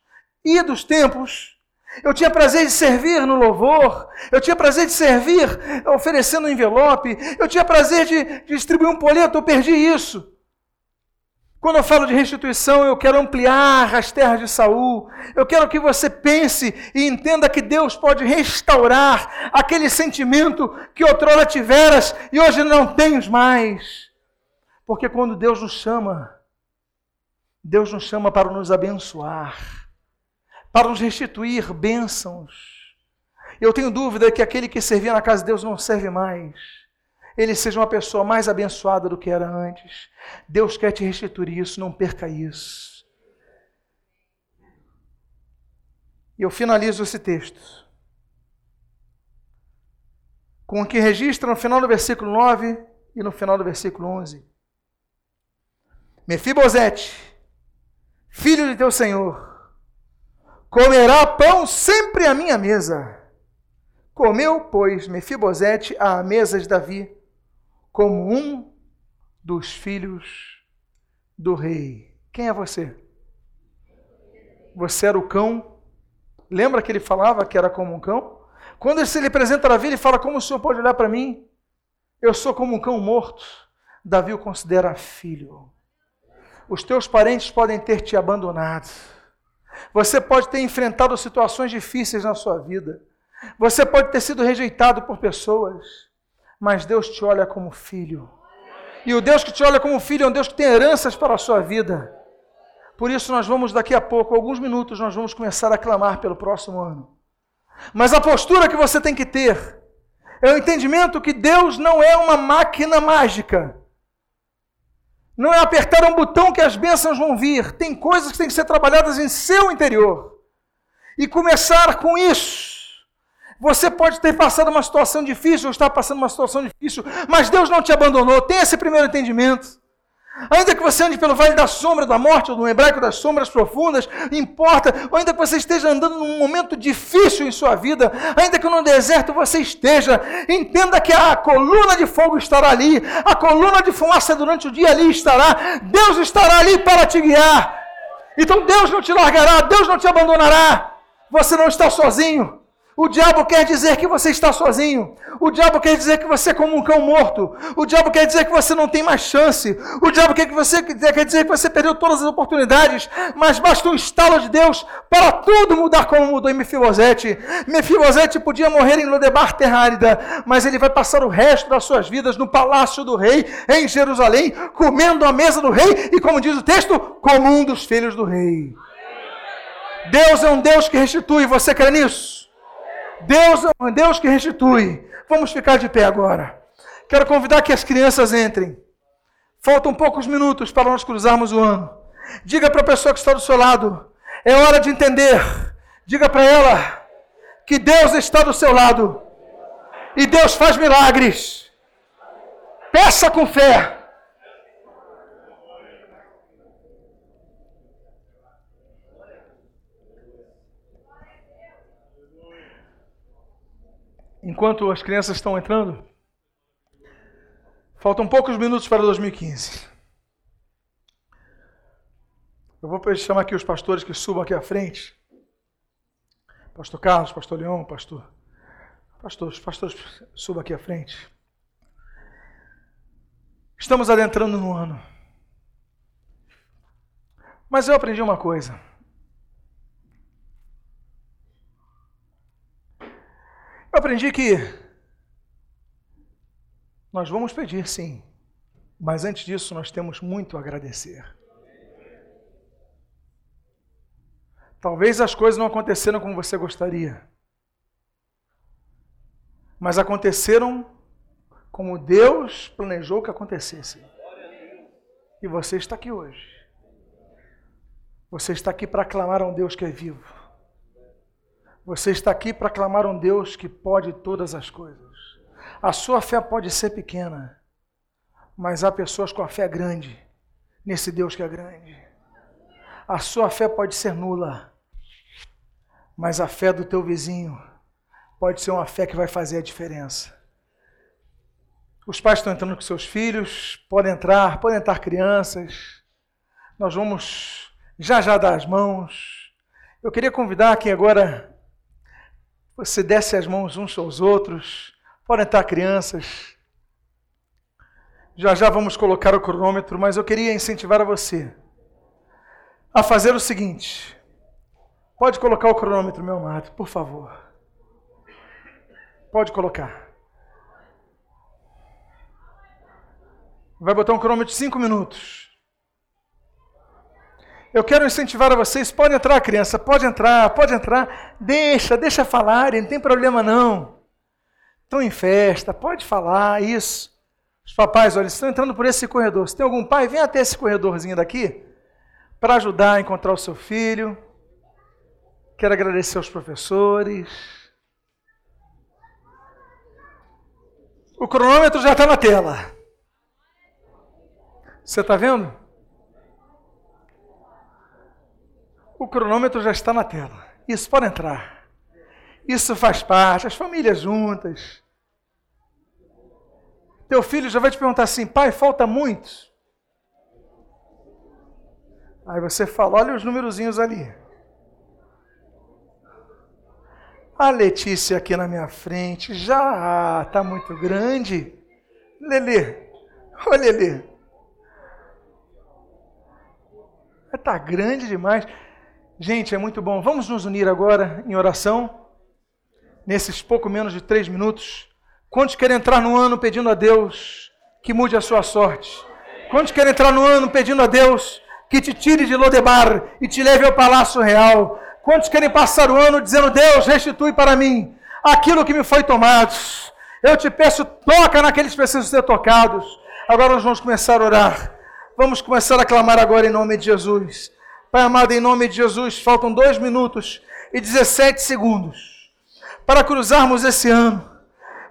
[0.44, 1.56] e dos tempos,
[2.02, 4.08] eu tinha prazer de servir no louvor.
[4.30, 5.46] Eu tinha prazer de servir
[5.86, 7.16] oferecendo um envelope.
[7.38, 9.36] Eu tinha prazer de, de distribuir um boleto.
[9.36, 10.31] Eu perdi isso.
[11.62, 15.08] Quando eu falo de restituição, eu quero ampliar as terras de Saul.
[15.34, 21.46] Eu quero que você pense e entenda que Deus pode restaurar aquele sentimento que outrora
[21.46, 24.10] tiveras e hoje não tens mais.
[24.84, 26.34] Porque quando Deus nos chama,
[27.64, 29.82] Deus nos chama para nos abençoar
[30.72, 32.96] para nos restituir bênçãos.
[33.60, 36.54] Eu tenho dúvida que aquele que servia na casa de Deus não serve mais.
[37.36, 40.10] ele seja uma pessoa mais abençoada do que era antes.
[40.48, 43.06] Deus quer te restituir isso, não perca isso.
[46.38, 47.82] E eu finalizo esse texto
[50.66, 52.82] com o que registra no final do versículo 9
[53.14, 54.42] e no final do versículo 11.
[56.26, 57.12] Mefibosete,
[58.30, 59.70] filho de teu senhor,
[60.70, 63.20] comerá pão sempre à minha mesa.
[64.14, 67.14] Comeu, pois, Mefibosete à mesa de Davi,
[67.92, 68.71] como um
[69.42, 70.62] dos filhos
[71.36, 72.16] do rei.
[72.32, 72.96] Quem é você?
[74.74, 75.78] Você era o cão.
[76.50, 78.40] Lembra que ele falava que era como um cão?
[78.78, 81.46] Quando ele se lhe apresenta Davi, ele fala: Como o senhor pode olhar para mim?
[82.20, 83.44] Eu sou como um cão morto.
[84.04, 85.70] Davi o considera filho.
[86.68, 88.88] Os teus parentes podem ter te abandonado.
[89.92, 93.02] Você pode ter enfrentado situações difíceis na sua vida.
[93.58, 95.84] Você pode ter sido rejeitado por pessoas.
[96.58, 98.30] Mas Deus te olha como filho.
[99.04, 101.34] E o Deus que te olha como filho é um Deus que tem heranças para
[101.34, 102.14] a sua vida.
[102.96, 106.36] Por isso, nós vamos, daqui a pouco, alguns minutos, nós vamos começar a clamar pelo
[106.36, 107.16] próximo ano.
[107.92, 109.80] Mas a postura que você tem que ter
[110.40, 113.76] é o entendimento que Deus não é uma máquina mágica.
[115.36, 117.72] Não é apertar um botão que as bênçãos vão vir.
[117.72, 120.38] Tem coisas que têm que ser trabalhadas em seu interior.
[121.18, 122.71] E começar com isso.
[123.62, 127.70] Você pode ter passado uma situação difícil, ou estar passando uma situação difícil, mas Deus
[127.70, 128.40] não te abandonou.
[128.40, 129.80] Tem esse primeiro entendimento.
[130.50, 133.48] Ainda que você ande pelo vale da sombra da morte, ou no hebraico das sombras
[133.48, 138.58] profundas, importa, ou ainda que você esteja andando num momento difícil em sua vida, ainda
[138.58, 143.80] que no deserto você esteja, entenda que a coluna de fogo estará ali, a coluna
[143.80, 147.78] de fumaça durante o dia ali estará, Deus estará ali para te guiar.
[148.36, 150.96] Então Deus não te largará, Deus não te abandonará,
[151.30, 152.61] você não está sozinho.
[152.94, 155.14] O diabo quer dizer que você está sozinho.
[155.40, 157.56] O diabo quer dizer que você é como um cão morto.
[157.74, 159.78] O diabo quer dizer que você não tem mais chance.
[160.02, 163.08] O diabo quer, que você, quer dizer que você perdeu todas as oportunidades.
[163.34, 167.38] Mas basta um estalo de Deus para tudo mudar como mudou em Mefibosete.
[167.66, 172.36] Mefibosete podia morrer em Lodebar terrárida, mas ele vai passar o resto das suas vidas
[172.36, 176.62] no palácio do rei, em Jerusalém, comendo a mesa do rei e, como diz o
[176.62, 178.74] texto, como um dos filhos do rei.
[180.10, 181.46] Deus é um Deus que restitui.
[181.46, 182.41] Você crê nisso?
[183.26, 185.06] Deus é um Deus que restitui.
[185.28, 186.60] Vamos ficar de pé agora.
[187.08, 188.76] Quero convidar que as crianças entrem.
[189.60, 191.90] Faltam poucos minutos para nós cruzarmos o ano.
[192.44, 194.12] Diga para a pessoa que está do seu lado:
[194.44, 195.40] é hora de entender.
[196.06, 197.02] Diga para ela
[197.66, 199.22] que Deus está do seu lado
[200.16, 201.70] e Deus faz milagres.
[202.90, 204.01] Peça com fé.
[214.42, 216.04] Enquanto as crianças estão entrando,
[217.96, 219.88] faltam poucos minutos para 2015.
[222.82, 225.16] Eu vou chamar aqui os pastores que subam aqui à frente.
[226.74, 228.28] Pastor Carlos, Pastor Leão, Pastor.
[229.20, 231.30] Pastores, pastores, subam aqui à frente.
[233.78, 235.00] Estamos adentrando no ano.
[237.70, 238.78] Mas eu aprendi uma coisa.
[243.92, 244.56] Eu aprendi que
[247.12, 248.22] nós vamos pedir, sim,
[248.98, 251.22] mas antes disso nós temos muito a agradecer.
[254.80, 257.22] Talvez as coisas não aconteceram como você gostaria,
[259.78, 260.90] mas aconteceram
[261.70, 264.02] como Deus planejou que acontecesse.
[265.42, 266.50] E você está aqui hoje.
[268.30, 270.41] Você está aqui para clamar a um Deus que é vivo.
[271.84, 275.12] Você está aqui para clamar um Deus que pode todas as coisas.
[275.82, 277.60] A sua fé pode ser pequena,
[278.56, 280.16] mas há pessoas com a fé grande
[280.86, 282.00] nesse Deus que é grande.
[283.08, 284.72] A sua fé pode ser nula,
[286.16, 287.60] mas a fé do teu vizinho
[288.38, 290.40] pode ser uma fé que vai fazer a diferença.
[292.06, 296.02] Os pais estão entrando com seus filhos, podem entrar, podem entrar crianças.
[296.78, 299.52] Nós vamos já já dar as mãos.
[300.00, 301.51] Eu queria convidar quem agora
[302.84, 304.92] você desce as mãos uns aos outros.
[305.24, 306.56] Podem estar crianças.
[308.34, 311.54] Já já vamos colocar o cronômetro, mas eu queria incentivar a você
[312.92, 314.16] a fazer o seguinte.
[315.16, 317.32] Pode colocar o cronômetro, meu amado, por favor.
[319.30, 320.08] Pode colocar.
[323.80, 325.51] Vai botar um cronômetro de cinco minutos.
[327.72, 331.36] Eu quero incentivar a vocês, pode entrar, criança, pode entrar, pode entrar.
[331.40, 334.00] Deixa, deixa falar, não tem problema não.
[334.82, 337.10] Estão em festa, pode falar, isso.
[337.64, 339.48] Os papais, olha, estão entrando por esse corredor.
[339.48, 341.64] Se tem algum pai, vem até esse corredorzinho daqui
[342.38, 344.18] para ajudar a encontrar o seu filho.
[345.56, 347.28] Quero agradecer aos professores.
[351.16, 352.70] O cronômetro já está na tela.
[354.84, 355.61] Você está vendo?
[359.02, 360.46] O cronômetro já está na tela.
[360.68, 361.66] Isso pode entrar.
[362.46, 364.80] Isso faz parte, as famílias juntas.
[367.08, 369.52] Teu filho já vai te perguntar assim: pai, falta muitos.
[372.24, 374.14] Aí você fala: olha os númerozinhos ali.
[377.36, 381.52] A Letícia aqui na minha frente já está muito grande.
[382.20, 382.86] Lelê,
[383.48, 384.00] olha Lelê.
[387.34, 388.46] Está grande demais.
[389.24, 390.02] Gente, é muito bom.
[390.02, 392.08] Vamos nos unir agora em oração,
[393.06, 394.88] nesses pouco menos de três minutos.
[395.30, 397.52] Quantos querem entrar no ano pedindo a Deus
[397.84, 398.90] que mude a sua sorte?
[399.48, 403.44] Quantos querem entrar no ano pedindo a Deus que te tire de Lodebar e te
[403.44, 404.80] leve ao Palácio Real?
[405.04, 409.54] Quantos querem passar o ano dizendo: Deus, restitui para mim aquilo que me foi tomado?
[410.20, 412.84] Eu te peço, toca naqueles que precisam ser tocados.
[413.28, 414.74] Agora nós vamos começar a orar.
[415.16, 417.52] Vamos começar a clamar agora em nome de Jesus.
[417.92, 420.40] Pai amado, em nome de Jesus, faltam dois minutos
[420.72, 422.30] e 17 segundos
[422.86, 424.26] para cruzarmos esse ano.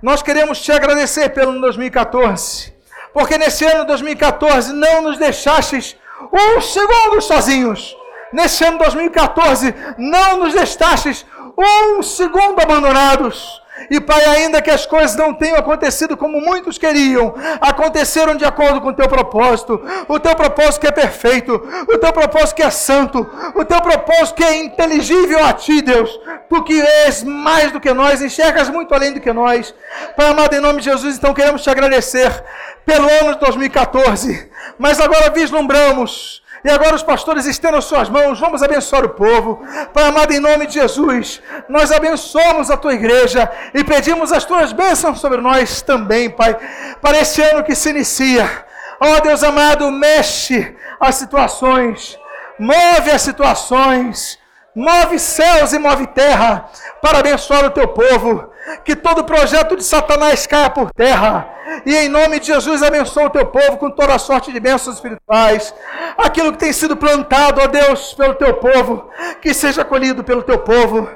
[0.04, 2.72] Nós queremos te agradecer pelo 2014,
[3.12, 5.98] porque nesse ano 2014 não nos deixastes
[6.32, 7.98] um segundo sozinhos
[8.32, 11.26] nesse ano 2014, não nos deixastes
[11.58, 13.62] um segundo abandonados.
[13.90, 18.80] E Pai, ainda que as coisas não tenham acontecido como muitos queriam, aconteceram de acordo
[18.80, 19.82] com o teu propósito.
[20.08, 21.54] O teu propósito que é perfeito,
[21.88, 26.12] o teu propósito que é santo, o teu propósito que é inteligível a ti, Deus.
[26.50, 29.74] Tu que és mais do que nós, enxergas muito além do que nós.
[30.16, 32.44] Pai amado, em nome de Jesus, então queremos te agradecer
[32.86, 34.52] pelo ano de 2014.
[34.78, 39.66] Mas agora vislumbramos e agora os pastores estendam suas mãos, vamos abençoar o povo.
[39.94, 44.72] Pai amado, em nome de Jesus, nós abençoamos a tua igreja e pedimos as tuas
[44.72, 46.56] bênçãos sobre nós também, Pai,
[47.02, 48.48] para esse ano que se inicia.
[49.00, 52.20] Ó oh, Deus amado, mexe as situações,
[52.60, 54.38] move as situações,
[54.76, 56.70] move céus e move terra
[57.02, 58.51] para abençoar o teu povo
[58.84, 61.50] que todo projeto de Satanás caia por terra.
[61.86, 64.96] E em nome de Jesus abençoa o teu povo com toda a sorte de bênçãos
[64.96, 65.74] espirituais.
[66.18, 69.10] Aquilo que tem sido plantado, ó Deus, pelo teu povo,
[69.42, 71.10] que seja colhido pelo teu povo.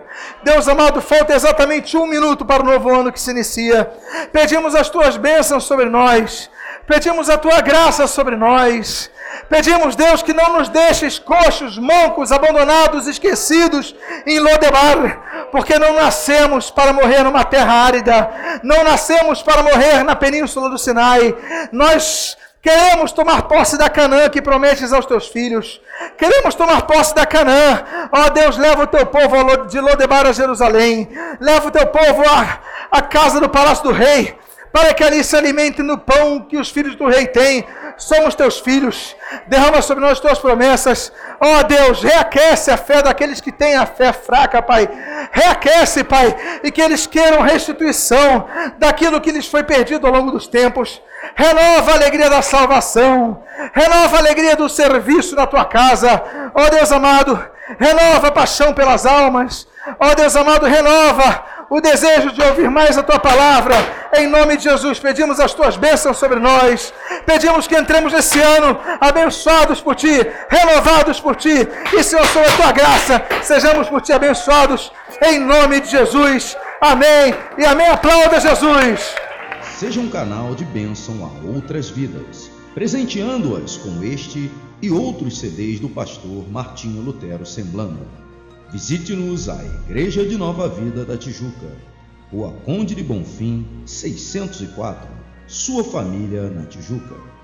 [0.44, 3.92] Deus amado, falta exatamente um minuto para o novo ano que se inicia.
[4.32, 6.50] Pedimos as tuas bênçãos sobre nós.
[6.88, 9.12] Pedimos a tua graça sobre nós.
[9.50, 16.70] Pedimos, Deus, que não nos deixes coxos, mancos, abandonados, esquecidos em Lodebar, porque não nascemos
[16.70, 18.30] para morrer numa terra árida,
[18.62, 21.34] não nascemos para morrer na península do Sinai.
[21.72, 25.80] Nós Queremos tomar posse da Canaã que prometes aos teus filhos.
[26.18, 27.84] Queremos tomar posse da Canaã.
[28.12, 31.08] Ó oh, Deus, leva o teu povo de Lodebar a Jerusalém.
[31.40, 34.36] Leva o teu povo à, à casa do palácio do rei
[34.76, 37.66] para que ali se alimente no pão que os filhos do rei têm.
[37.96, 39.16] Somos teus filhos.
[39.48, 41.14] Derrama sobre nós tuas promessas.
[41.40, 44.90] Ó oh, Deus, reaquece a fé daqueles que têm a fé fraca, Pai.
[45.32, 50.46] Reaquece, Pai, e que eles queiram restituição daquilo que lhes foi perdido ao longo dos
[50.46, 51.02] tempos.
[51.36, 53.42] Renova a alegria da salvação.
[53.72, 56.22] Renova a alegria do serviço na tua casa.
[56.54, 57.42] Ó oh, Deus amado,
[57.80, 59.66] renova a paixão pelas almas.
[59.98, 63.76] Ó oh, Deus amado, renova o desejo de ouvir mais a tua palavra.
[64.14, 66.94] Em nome de Jesus, pedimos as tuas bênçãos sobre nós.
[67.26, 70.14] Pedimos que entremos nesse ano abençoados por ti,
[70.50, 71.68] renovados por ti.
[71.94, 74.92] E, Senhor, sob a tua graça, sejamos por ti abençoados.
[75.22, 76.56] Em nome de Jesus.
[76.80, 77.34] Amém.
[77.58, 77.88] E amém.
[77.88, 79.16] Aplauda Jesus.
[79.78, 84.50] Seja um canal de bênção a outras vidas, presenteando-as com este
[84.82, 88.25] e outros CDs do pastor Martinho Lutero Semblando.
[88.72, 91.72] Visite-nos à Igreja de Nova Vida da Tijuca,
[92.32, 95.08] Rua Conde de Bonfim, 604,
[95.48, 97.35] sua família na Tijuca.